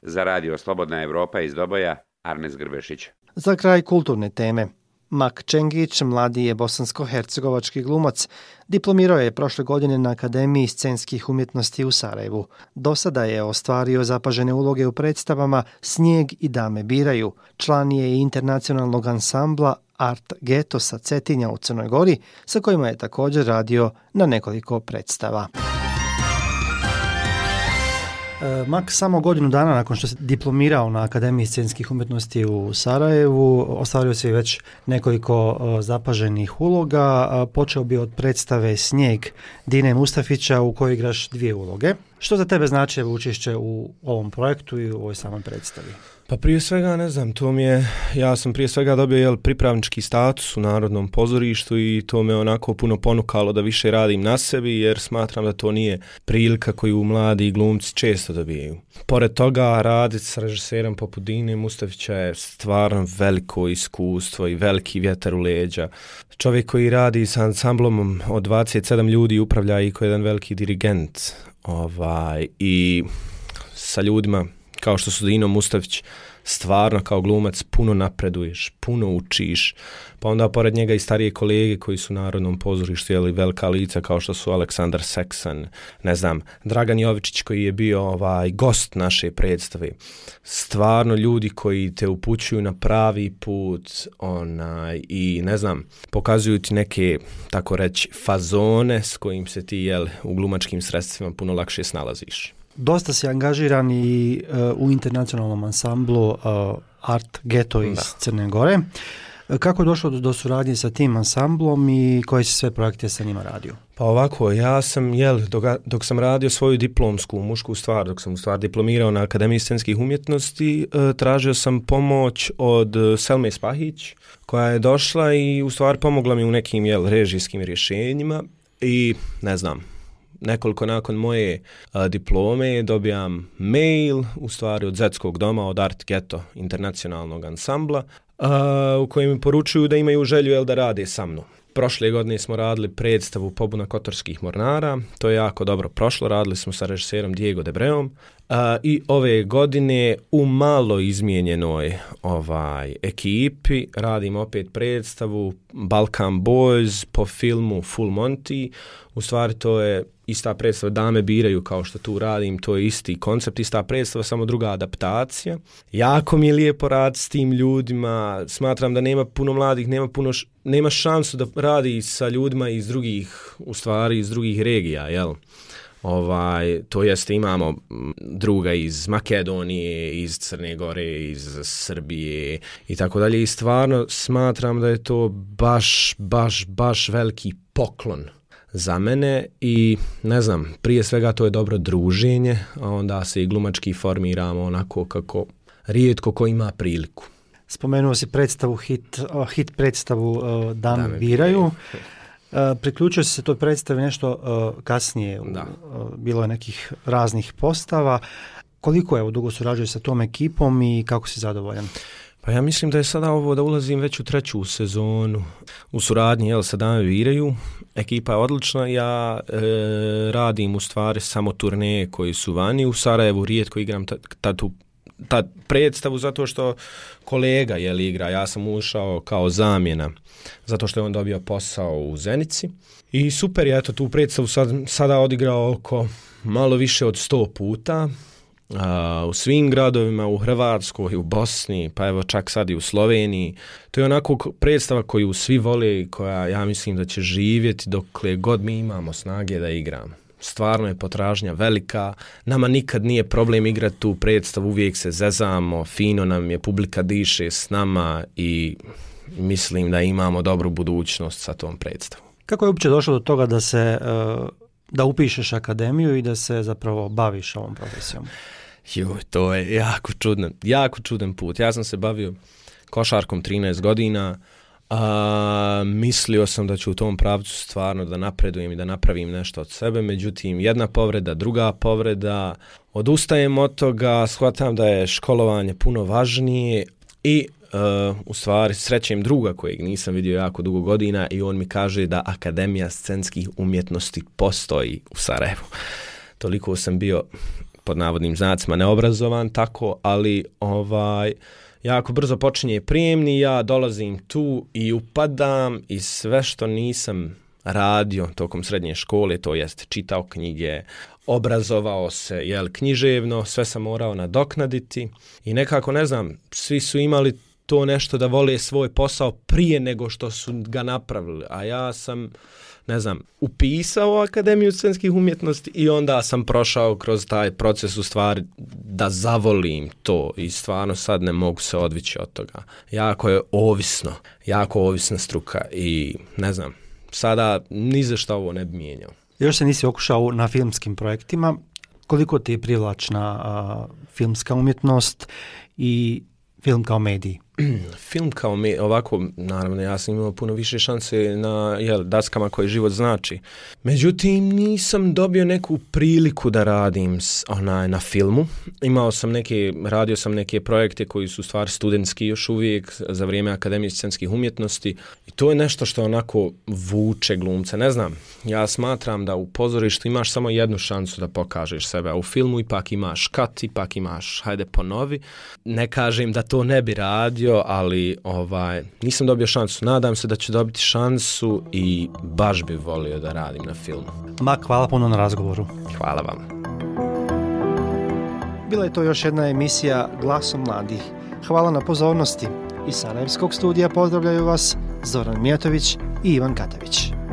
Za 0.03 0.25
radio 0.25 0.59
Slobodna 0.59 1.03
Evropa 1.03 1.41
iz 1.41 1.55
Doboja, 1.55 1.97
Arnes 2.23 2.57
Grbešić. 2.57 3.09
Za 3.35 3.57
kraj 3.57 3.83
kulturne 3.83 4.31
teme. 4.31 4.67
Mak 5.11 5.43
Čengić, 5.47 6.03
mladi 6.03 6.45
je 6.45 6.55
bosansko-hercegovački 6.55 7.83
glumac, 7.83 8.29
diplomirao 8.69 9.19
je 9.19 9.31
prošle 9.31 9.65
godine 9.65 9.99
na 9.99 10.11
Akademiji 10.11 10.69
scenskih 10.69 11.29
umjetnosti 11.29 11.85
u 11.85 11.91
Sarajevu. 11.91 12.47
Do 12.75 12.95
sada 12.95 13.25
je 13.25 13.43
ostvario 13.43 14.05
zapažene 14.05 14.53
uloge 14.53 14.87
u 14.87 14.93
predstavama 14.93 15.63
Snijeg 15.81 16.33
i 16.41 16.49
Dame 16.49 16.83
biraju. 16.83 17.33
Član 17.57 17.93
je 17.93 18.09
i 18.09 18.21
internacionalnog 18.21 19.07
ansambla 19.07 19.75
Art 19.97 20.33
Geto 20.41 20.81
sa 20.81 20.99
Cetinja 20.99 21.51
u 21.51 21.57
Crnoj 21.57 21.89
Gori, 21.89 22.19
sa 22.47 22.61
kojima 22.61 22.89
je 22.89 22.99
također 22.99 23.47
radio 23.47 23.91
na 24.13 24.27
nekoliko 24.27 24.81
predstava. 24.81 25.64
E, 28.45 28.65
mak 28.67 28.93
samo 28.93 29.21
godinu 29.21 29.49
dana 29.49 29.75
nakon 29.75 29.97
što 29.97 30.07
se 30.07 30.17
diplomirao 30.19 30.91
na 30.91 31.03
Akademiji 31.03 31.47
scenskih 31.47 31.91
umjetnosti 31.91 32.45
u 32.45 32.75
Sarajevu, 32.75 33.67
ostvario 33.69 34.15
se 34.15 34.33
već 34.33 34.61
nekoliko 34.87 35.57
e, 35.79 35.83
zapaženih 35.83 36.61
uloga. 36.61 37.47
Počeo 37.53 37.85
bi 37.85 37.97
od 37.97 38.13
predstave 38.17 38.77
Snijeg 38.77 39.27
Dine 39.67 39.95
Mustafića 39.95 40.61
u 40.61 40.73
kojoj 40.73 40.95
igraš 40.95 41.29
dvije 41.29 41.55
uloge. 41.55 41.95
Što 42.25 42.37
za 42.37 42.45
tebe 42.45 42.67
znači 42.67 43.03
učešće 43.03 43.57
u 43.57 43.95
ovom 44.03 44.31
projektu 44.31 44.81
i 44.81 44.91
u 44.91 44.97
ovoj 44.97 45.15
samoj 45.15 45.41
predstavi? 45.41 45.87
Pa 46.27 46.37
prije 46.37 46.61
svega, 46.61 46.97
ne 46.97 47.11
znam, 47.11 47.33
to 47.33 47.53
mi 47.53 47.63
je, 47.63 47.89
ja 48.15 48.37
sam 48.37 48.53
prije 48.53 48.69
svega 48.69 48.97
dobio 48.97 49.19
jel, 49.19 49.37
pripravnički 49.37 50.01
status 50.01 50.57
u 50.57 50.61
Narodnom 50.61 51.09
pozorištu 51.09 51.79
i 51.79 52.03
to 52.07 52.23
me 52.23 52.37
onako 52.37 52.75
puno 52.75 52.97
ponukalo 52.97 53.53
da 53.53 53.61
više 53.61 53.91
radim 53.91 54.23
na 54.23 54.39
sebi 54.39 54.81
jer 54.81 54.99
smatram 54.99 55.45
da 55.45 55.53
to 55.53 55.73
nije 55.73 56.01
prilika 56.25 56.73
koju 56.73 57.05
mladi 57.05 57.51
glumci 57.51 57.95
često 57.95 58.33
dobijaju. 58.33 58.77
Pored 59.07 59.35
toga, 59.35 59.83
raditi 59.83 60.25
s 60.25 60.39
režiserom 60.39 60.95
poput 60.95 61.25
Dine 61.25 61.57
Mustavića 61.57 62.15
je 62.15 62.35
stvarno 62.35 63.07
veliko 63.19 63.69
iskustvo 63.69 64.49
i 64.49 64.55
veliki 64.55 65.01
vjetar 65.01 65.35
u 65.35 65.39
leđa. 65.39 65.89
Čovjek 66.37 66.67
koji 66.67 66.91
radi 66.91 67.27
sa 67.27 67.45
ansamblom 67.45 68.23
od 68.29 68.49
27 68.49 69.11
ljudi 69.11 69.39
upravlja 69.39 69.81
i 69.81 69.91
koji 69.91 70.09
je 70.09 70.11
jedan 70.11 70.23
veliki 70.23 70.55
dirigent 70.55 71.19
ovaj, 71.65 72.47
i 72.59 73.05
sa 73.75 74.01
ljudima 74.03 74.47
kao 74.81 74.99
što 74.99 75.11
su 75.11 75.27
Dino 75.27 75.49
Mustavić, 75.49 76.03
stvarno 76.45 77.01
kao 77.01 77.21
glumac 77.21 77.63
puno 77.63 77.95
napreduješ, 77.95 78.73
puno 78.81 79.15
učiš, 79.15 79.75
pa 80.21 80.29
onda 80.29 80.49
pored 80.49 80.75
njega 80.75 80.95
i 80.95 80.99
starije 80.99 81.31
kolege 81.31 81.79
koji 81.79 81.99
su 81.99 82.13
u 82.13 82.15
Narodnom 82.15 82.59
pozorištu, 82.59 83.13
jeli 83.13 83.33
velika 83.33 83.69
lica 83.69 84.01
kao 84.01 84.21
što 84.21 84.35
su 84.35 84.51
Aleksandar 84.51 85.03
Seksan, 85.03 85.67
ne 86.03 86.15
znam, 86.15 86.41
Dragan 86.65 86.99
Jovičić 86.99 87.43
koji 87.43 87.63
je 87.63 87.73
bio 87.73 88.03
ovaj 88.03 88.51
gost 88.51 88.95
naše 88.95 89.31
predstave. 89.31 89.89
Stvarno 90.43 91.15
ljudi 91.15 91.49
koji 91.49 91.95
te 91.95 92.09
upućuju 92.09 92.63
na 92.63 92.73
pravi 92.73 93.31
put 93.41 93.91
onaj, 94.19 95.03
i 95.09 95.43
ne 95.45 95.57
znam, 95.57 95.85
pokazuju 96.11 96.59
ti 96.59 96.75
neke, 96.75 97.19
tako 97.51 97.77
reći, 97.77 98.09
fazone 98.25 99.03
s 99.03 99.17
kojim 99.17 99.47
se 99.47 99.67
ti 99.67 99.77
jel, 99.77 100.07
u 100.23 100.35
glumačkim 100.35 100.83
sredstvima 100.83 101.33
puno 101.33 101.55
lakše 101.55 101.85
snalaziš. 101.85 102.55
Dosta 102.77 103.13
si 103.13 103.29
angažiran 103.29 103.91
i 103.91 104.43
uh, 104.49 104.59
u 104.77 104.91
internacionalnom 104.91 105.65
ansamblu 105.65 106.29
uh, 106.29 106.37
Art 107.01 107.41
Ghetto 107.43 107.83
iz 107.83 107.97
da. 107.97 108.03
Crne 108.19 108.49
Gore. 108.49 108.79
Kako 109.59 109.83
je 109.83 109.87
došlo 109.87 110.11
do, 110.11 110.21
do 110.21 110.33
suradnje 110.33 110.77
sa 110.77 110.91
tim 110.91 111.17
ansamblom 111.17 111.89
i 111.89 112.23
koje 112.27 112.45
si 112.45 112.53
sve 112.53 112.71
projekte 112.71 113.09
sa 113.09 113.25
njima 113.25 113.43
radio? 113.43 113.75
Pa 113.95 114.05
ovako, 114.05 114.53
ja 114.53 114.83
sam, 114.83 115.15
jel, 115.15 115.41
dok, 115.49 115.65
dok 115.87 116.05
sam 116.05 116.19
radio 116.19 116.51
svoju 116.51 116.77
diplomsku 116.77 117.39
mušku 117.39 117.75
stvar, 117.75 118.07
dok 118.07 118.21
sam 118.21 118.33
u 118.33 118.37
stvar 118.37 118.59
diplomirao 118.59 119.11
na 119.11 119.23
Akademiji 119.23 119.59
scenskih 119.59 119.99
umjetnosti, 119.99 120.83
e, 120.93 121.13
tražio 121.17 121.55
sam 121.55 121.81
pomoć 121.81 122.51
od 122.59 122.97
Selme 123.19 123.51
Spahić, 123.51 124.15
koja 124.47 124.67
je 124.67 124.79
došla 124.79 125.35
i 125.35 125.63
u 125.63 125.71
stvar 125.71 125.97
pomogla 125.97 126.35
mi 126.35 126.45
u 126.45 126.51
nekim, 126.51 126.87
jel, 126.87 127.07
režijskim 127.09 127.63
rješenjima 127.63 128.43
i, 128.81 129.15
ne 129.43 129.57
znam, 129.57 129.94
nekoliko 130.47 130.87
nakon 130.87 131.17
moje 131.17 131.63
a, 131.93 132.09
diplome 132.09 132.83
dobijam 132.83 133.51
mail 133.59 134.23
u 134.37 134.49
stvari 134.49 134.87
od 134.87 134.97
Zetskog 134.97 135.39
doma 135.39 135.69
od 135.69 135.79
Art 135.79 136.05
Ghetto 136.07 136.43
internacionalnog 136.55 137.45
ansambla 137.45 138.05
a, 138.39 138.99
u 139.01 139.07
kojem 139.07 139.31
mi 139.31 139.41
poručuju 139.41 139.89
da 139.89 139.97
imaju 139.97 140.25
želju 140.25 140.53
jel, 140.53 140.65
da 140.65 140.75
rade 140.75 141.07
sa 141.07 141.27
mnom. 141.27 141.45
Prošle 141.75 142.11
godine 142.11 142.39
smo 142.39 142.57
radili 142.57 142.89
predstavu 142.89 143.51
Pobuna 143.51 143.87
Kotorskih 143.87 144.43
mornara, 144.43 144.99
to 145.19 145.29
je 145.29 145.37
jako 145.37 145.65
dobro 145.65 145.89
prošlo, 145.89 146.29
radili 146.29 146.57
smo 146.57 146.73
sa 146.73 146.87
režiserom 146.87 147.33
Diego 147.33 147.63
Debreom 147.63 148.17
A, 148.49 148.77
i 148.83 149.03
ove 149.09 149.45
godine 149.45 150.17
u 150.31 150.47
malo 150.47 151.01
izmijenjenoj 151.01 151.99
ovaj 152.23 152.95
ekipi 153.03 153.87
radimo 153.97 154.41
opet 154.41 154.73
predstavu 154.73 155.55
Balkan 155.73 156.41
Boys 156.41 157.07
po 157.13 157.27
filmu 157.27 157.83
Full 157.83 158.11
Monty, 158.11 158.71
u 159.15 159.21
stvari 159.21 159.55
to 159.55 159.81
je 159.81 160.05
ista 160.27 160.55
predstava, 160.55 160.91
dame 160.91 161.23
biraju 161.23 161.65
kao 161.65 161.85
što 161.85 161.99
tu 161.99 162.19
radim, 162.19 162.59
to 162.59 162.77
je 162.77 162.87
isti 162.87 163.21
koncept, 163.21 163.59
ista 163.59 163.83
predstava, 163.83 164.23
samo 164.23 164.45
druga 164.45 164.71
adaptacija. 164.71 165.59
Jako 165.93 166.37
mi 166.37 166.47
je 166.47 166.53
lijepo 166.53 166.89
rad 166.89 167.17
s 167.17 167.29
tim 167.29 167.53
ljudima, 167.53 168.45
smatram 168.49 168.95
da 168.95 169.01
nema 169.01 169.25
puno 169.25 169.53
mladih, 169.53 169.89
nema 169.89 170.09
puno 170.09 170.33
š, 170.33 170.47
nema 170.65 170.91
šansu 170.91 171.37
da 171.37 171.47
radi 171.55 172.03
sa 172.03 172.29
ljudima 172.29 172.69
iz 172.69 172.89
drugih, 172.89 173.55
u 173.59 173.75
stvari 173.75 174.19
iz 174.19 174.31
drugih 174.31 174.63
regija, 174.63 175.09
jel? 175.09 175.35
Ovaj, 176.05 176.83
to 176.89 177.03
jeste 177.03 177.35
imamo 177.35 177.75
druga 178.21 178.73
iz 178.73 179.09
Makedonije, 179.09 180.23
iz 180.23 180.39
Crne 180.39 180.77
Gore, 180.77 181.23
iz 181.23 181.59
Srbije 181.63 182.61
i 182.89 182.97
tako 182.97 183.21
dalje 183.21 183.43
i 183.43 183.47
stvarno 183.47 184.07
smatram 184.09 184.81
da 184.81 184.89
je 184.89 185.03
to 185.03 185.29
baš, 185.29 186.15
baš, 186.19 186.67
baš 186.67 187.09
veliki 187.09 187.53
poklon 187.73 188.25
za 188.73 188.99
mene 188.99 189.47
i 189.61 189.97
ne 190.23 190.43
znam, 190.43 190.75
prije 190.83 191.03
svega 191.03 191.33
to 191.33 191.45
je 191.45 191.51
dobro 191.51 191.79
druženje, 191.79 192.59
a 192.81 192.89
onda 192.89 193.25
se 193.25 193.43
i 193.43 193.47
glumački 193.47 193.93
formiramo 193.93 194.63
onako 194.63 195.05
kako 195.05 195.47
rijetko 195.87 196.33
ko 196.33 196.47
ima 196.47 196.73
priliku. 196.77 197.25
Spomenuo 197.67 198.15
si 198.15 198.27
predstavu 198.27 198.77
hit, 198.77 199.21
hit 199.55 199.77
predstavu 199.77 200.31
uh, 200.31 200.73
Dame, 200.73 201.03
Dame 201.03 201.19
biraju. 201.19 201.61
Uh, 201.61 201.73
priključio 202.81 203.25
se 203.25 203.43
toj 203.43 203.59
predstavi 203.59 204.03
nešto 204.03 204.31
uh, 204.31 204.83
kasnije, 204.85 205.41
da. 205.49 205.67
Uh, 205.85 206.15
bilo 206.17 206.43
je 206.43 206.49
nekih 206.49 206.93
raznih 207.05 207.53
postava. 207.53 208.19
Koliko 208.81 209.17
je 209.17 209.31
dugo 209.31 209.51
surađuje 209.51 209.87
sa 209.87 209.99
tom 209.99 210.21
ekipom 210.21 210.83
i 210.83 211.05
kako 211.07 211.29
si 211.29 211.41
zadovoljan? 211.41 211.89
Pa 212.45 212.53
ja 212.53 212.63
mislim 212.63 212.91
da 212.91 212.99
je 212.99 213.05
sada 213.05 213.31
ovo 213.31 213.55
da 213.55 213.63
ulazim 213.63 214.01
već 214.01 214.21
u 214.21 214.25
treću 214.25 214.65
sezonu 214.65 215.45
u 215.93 216.01
suradnji 216.01 216.49
jel, 216.49 216.63
sa 216.63 216.77
Dame 216.77 217.03
Viraju. 217.03 217.55
Ekipa 217.95 218.33
je 218.33 218.39
odlična, 218.39 218.87
ja 218.87 219.41
e, 219.49 219.61
radim 220.33 220.75
u 220.75 220.81
stvari 220.81 221.21
samo 221.21 221.53
turneje 221.53 222.11
koji 222.11 222.35
su 222.35 222.53
vani. 222.53 222.87
U 222.87 222.93
Sarajevu 222.93 223.45
rijetko 223.45 223.79
igram 223.79 224.07
ta, 224.07 224.17
ta, 224.41 224.53
tu, 224.53 224.71
ta 225.29 225.43
predstavu 225.67 226.19
zato 226.19 226.47
što 226.47 226.75
kolega 227.25 227.77
je 227.77 228.09
igra. 228.09 228.31
Ja 228.31 228.47
sam 228.47 228.69
ušao 228.69 229.21
kao 229.21 229.51
zamjena 229.51 230.11
zato 230.67 230.87
što 230.87 231.01
je 231.01 231.05
on 231.05 231.13
dobio 231.13 231.41
posao 231.41 231.99
u 231.99 232.17
Zenici. 232.17 232.71
I 233.13 233.31
super 233.31 233.67
je, 233.67 233.79
eto, 233.79 233.93
tu 233.93 234.09
predstavu 234.09 234.49
sad, 234.49 234.69
sada 234.87 235.19
odigrao 235.19 235.73
oko 235.73 236.09
malo 236.45 236.77
više 236.77 237.07
od 237.07 237.15
100 237.15 237.53
puta 237.53 238.09
u 239.29 239.33
svim 239.33 239.71
gradovima, 239.71 240.27
u 240.27 240.37
Hrvatskoj, 240.39 241.17
u 241.17 241.23
Bosni, 241.23 241.91
pa 241.95 242.07
evo 242.07 242.23
čak 242.23 242.51
sad 242.51 242.71
i 242.71 242.75
u 242.75 242.81
Sloveniji. 242.81 243.55
To 243.91 244.01
je 244.01 244.05
onako 244.05 244.53
predstava 244.61 245.03
koju 245.03 245.33
svi 245.33 245.59
vole 245.59 246.01
i 246.01 246.11
koja 246.11 246.49
ja 246.49 246.65
mislim 246.65 246.97
da 246.97 247.05
će 247.05 247.21
živjeti 247.21 247.91
dokle 247.91 248.37
god 248.37 248.65
mi 248.65 248.79
imamo 248.79 249.13
snage 249.13 249.59
da 249.59 249.71
igramo. 249.71 250.24
Stvarno 250.45 250.89
je 250.89 250.99
potražnja 250.99 251.53
velika, 251.53 252.15
nama 252.45 252.69
nikad 252.69 253.05
nije 253.05 253.29
problem 253.29 253.67
igrati 253.67 253.97
tu 253.97 254.15
predstavu, 254.15 254.69
uvijek 254.69 254.97
se 254.97 255.11
zezamo, 255.11 255.85
fino 255.85 256.25
nam 256.25 256.51
je, 256.51 256.59
publika 256.59 257.03
diše 257.03 257.51
s 257.51 257.71
nama 257.71 258.25
i 258.37 258.77
mislim 259.39 259.91
da 259.91 260.01
imamo 260.01 260.43
dobru 260.43 260.71
budućnost 260.71 261.41
sa 261.41 261.55
tom 261.55 261.77
predstavom. 261.77 262.27
Kako 262.47 262.65
je 262.65 262.69
uopće 262.69 262.89
došlo 262.89 263.15
do 263.15 263.21
toga 263.21 263.47
da 263.47 263.61
se 263.61 263.99
uh, 264.01 264.49
da 264.91 265.05
upišeš 265.05 265.53
akademiju 265.53 266.17
i 266.17 266.23
da 266.23 266.37
se 266.37 266.63
zapravo 266.63 267.09
baviš 267.09 267.57
ovom 267.57 267.75
profesijom? 267.75 268.27
Ju, 268.95 269.17
to 269.31 269.55
je 269.55 269.75
jako 269.75 270.13
čudan, 270.13 270.53
jako 270.63 271.01
čudan 271.01 271.35
put. 271.35 271.59
Ja 271.59 271.73
sam 271.73 271.85
se 271.85 271.97
bavio 271.97 272.35
košarkom 272.91 273.43
13 273.43 273.81
godina, 273.81 274.39
a, 274.91 275.83
mislio 275.87 276.47
sam 276.47 276.67
da 276.67 276.77
ću 276.77 276.91
u 276.91 276.95
tom 276.95 277.17
pravcu 277.17 277.55
stvarno 277.55 278.05
da 278.05 278.17
napredujem 278.17 278.73
i 278.73 278.77
da 278.77 278.85
napravim 278.85 279.31
nešto 279.31 279.61
od 279.61 279.71
sebe, 279.71 280.03
međutim 280.03 280.61
jedna 280.61 280.87
povreda, 280.87 281.35
druga 281.35 281.73
povreda, 281.73 282.55
odustajem 282.93 283.59
od 283.59 283.75
toga, 283.75 284.27
shvatam 284.27 284.75
da 284.75 284.89
je 284.89 285.07
školovanje 285.07 285.75
puno 285.75 286.05
važnije 286.05 286.87
i 287.23 287.47
uh, 287.75 288.17
u 288.27 288.35
stvari 288.35 288.75
srećem 288.75 289.23
druga 289.23 289.55
kojeg 289.55 289.83
nisam 289.83 290.15
vidio 290.15 290.37
jako 290.37 290.63
dugo 290.63 290.81
godina 290.81 291.27
i 291.31 291.43
on 291.43 291.59
mi 291.59 291.69
kaže 291.69 292.07
da 292.07 292.23
Akademija 292.27 292.91
scenskih 292.91 293.49
umjetnosti 293.57 294.23
postoji 294.37 295.01
u 295.11 295.17
Sarajevu. 295.17 295.65
Toliko 296.39 296.77
sam 296.77 296.99
bio 296.99 297.23
pod 297.85 297.99
navodnim 297.99 298.37
znacima 298.37 298.77
neobrazovan 298.77 299.49
tako, 299.49 299.99
ali 300.03 300.45
ovaj 300.61 301.33
jako 301.85 302.13
brzo 302.13 302.37
počinje 302.37 302.81
prijemni, 302.81 303.41
ja 303.41 303.63
dolazim 303.63 304.19
tu 304.19 304.67
i 304.73 304.93
upadam 304.93 305.81
i 305.89 306.01
sve 306.01 306.43
što 306.43 306.67
nisam 306.67 307.37
radio 307.65 308.29
tokom 308.35 308.65
srednje 308.65 308.95
škole, 308.95 309.39
to 309.39 309.55
jest 309.55 309.89
čitao 309.89 310.23
knjige, 310.23 310.83
obrazovao 311.27 312.11
se 312.11 312.37
jel, 312.37 312.69
književno, 312.73 313.45
sve 313.45 313.65
sam 313.65 313.83
morao 313.83 314.15
nadoknaditi 314.15 315.09
i 315.45 315.55
nekako, 315.55 315.93
ne 315.93 316.07
znam, 316.07 316.39
svi 316.51 316.81
su 316.81 316.99
imali 316.99 317.39
to 317.67 317.85
nešto 317.85 318.19
da 318.19 318.27
vole 318.27 318.59
svoj 318.59 318.95
posao 318.95 319.33
prije 319.33 319.81
nego 319.81 320.11
što 320.11 320.31
su 320.31 320.53
ga 320.67 320.83
napravili, 320.83 321.45
a 321.51 321.65
ja 321.65 321.93
sam 321.93 322.31
ne 322.87 323.01
znam, 323.01 323.21
upisao 323.41 324.23
Akademiju 324.23 324.73
scenskih 324.73 325.13
umjetnosti 325.13 325.71
i 325.75 325.89
onda 325.89 326.23
sam 326.23 326.45
prošao 326.45 326.97
kroz 326.97 327.27
taj 327.27 327.51
proces 327.51 327.97
u 327.97 328.03
stvari 328.03 328.45
da 328.85 329.11
zavolim 329.11 329.89
to 330.03 330.31
i 330.37 330.51
stvarno 330.51 330.95
sad 330.95 331.23
ne 331.23 331.33
mogu 331.33 331.61
se 331.61 331.77
odvići 331.77 332.19
od 332.19 332.33
toga. 332.33 332.63
Jako 332.91 333.29
je 333.29 333.41
ovisno, 333.53 334.13
jako 334.47 334.81
ovisna 334.81 335.19
struka 335.19 335.61
i 335.73 336.17
ne 336.37 336.53
znam, 336.53 336.75
sada 337.11 337.61
ni 337.71 338.03
za 338.03 338.17
što 338.17 338.35
ovo 338.35 338.53
ne 338.53 338.65
bi 338.65 338.77
mijenjao. 338.77 339.11
Još 339.39 339.57
se 339.59 339.65
nisi 339.65 339.87
okušao 339.87 340.33
na 340.33 340.49
filmskim 340.49 340.97
projektima. 340.97 341.57
Koliko 342.07 342.39
ti 342.39 342.53
je 342.53 342.61
privlačna 342.61 343.41
a, 343.45 343.87
filmska 344.15 344.55
umjetnost 344.55 345.29
i 345.77 346.23
film 346.63 346.85
kao 346.85 346.99
mediji? 346.99 347.41
film 348.11 348.31
kao 348.31 348.57
mi, 348.57 348.79
ovako, 348.79 349.25
naravno, 349.37 349.83
ja 349.83 349.99
sam 349.99 350.15
imao 350.15 350.33
puno 350.33 350.55
više 350.55 350.79
šanse 350.79 351.17
na 351.37 351.77
jel, 351.81 352.05
daskama 352.05 352.49
koje 352.49 352.69
život 352.69 352.93
znači. 352.93 353.39
Međutim, 353.83 354.49
nisam 354.49 355.15
dobio 355.15 355.45
neku 355.45 355.79
priliku 355.79 356.51
da 356.51 356.65
radim 356.65 357.21
s, 357.21 357.45
onaj, 357.49 357.89
na 357.89 358.01
filmu. 358.01 358.47
Imao 358.83 359.13
sam 359.13 359.31
neke, 359.31 359.73
radio 359.85 360.17
sam 360.17 360.35
neke 360.35 360.61
projekte 360.61 361.05
koji 361.05 361.29
su 361.29 361.43
stvar 361.43 361.69
studentski 361.69 362.27
još 362.27 362.49
uvijek 362.49 362.93
za 363.09 363.25
vrijeme 363.25 363.51
Akademije 363.51 363.91
scenskih 363.91 364.31
umjetnosti. 364.31 364.97
I 365.27 365.31
to 365.31 365.51
je 365.51 365.55
nešto 365.55 365.87
što 365.87 366.05
onako 366.05 366.53
vuče 366.67 367.37
glumce. 367.37 367.77
Ne 367.77 367.91
znam, 367.91 368.17
ja 368.45 368.67
smatram 368.67 369.25
da 369.25 369.35
u 369.35 369.47
pozorištu 369.47 370.09
imaš 370.09 370.33
samo 370.33 370.51
jednu 370.51 370.79
šansu 370.79 371.21
da 371.21 371.29
pokažeš 371.29 371.87
sebe, 371.87 372.11
a 372.11 372.17
u 372.17 372.23
filmu 372.23 372.61
ipak 372.61 372.93
imaš 372.93 373.27
kat, 373.27 373.63
ipak 373.63 373.97
imaš, 373.97 374.41
hajde 374.45 374.65
ponovi. 374.65 375.21
Ne 375.65 375.87
kažem 375.87 376.33
da 376.33 376.43
to 376.43 376.65
ne 376.65 376.83
bi 376.83 376.95
radio, 376.95 377.44
ali 377.53 378.17
ovaj 378.25 378.85
nisam 379.03 379.27
dobio 379.27 379.47
šansu. 379.47 379.85
Nadam 379.85 380.17
se 380.17 380.29
da 380.29 380.37
ću 380.37 380.53
dobiti 380.53 380.81
šansu 380.81 381.63
i 381.73 382.09
baš 382.23 382.63
bi 382.63 382.77
volio 382.77 383.19
da 383.19 383.33
radim 383.33 383.63
na 383.67 383.75
filmu. 383.75 384.07
Mak, 384.41 384.67
hvala 384.67 384.89
puno 384.89 385.09
na 385.09 385.17
razgovoru. 385.17 385.67
Hvala 385.99 386.23
vam. 386.23 386.65
Bila 388.71 388.85
je 388.85 388.93
to 388.93 389.03
još 389.03 389.25
jedna 389.25 389.49
emisija 389.49 390.09
Glasom 390.23 390.61
mladih. 390.67 391.03
Hvala 391.47 391.71
na 391.71 391.81
pozornosti. 391.81 392.47
Iz 392.89 392.95
Sarajevskog 392.95 393.55
studija 393.55 393.89
pozdravljaju 393.89 394.45
vas 394.45 394.77
Zoran 395.05 395.43
Mijatović 395.43 395.97
i 396.25 396.35
Ivan 396.35 396.55
Katavić. 396.55 397.24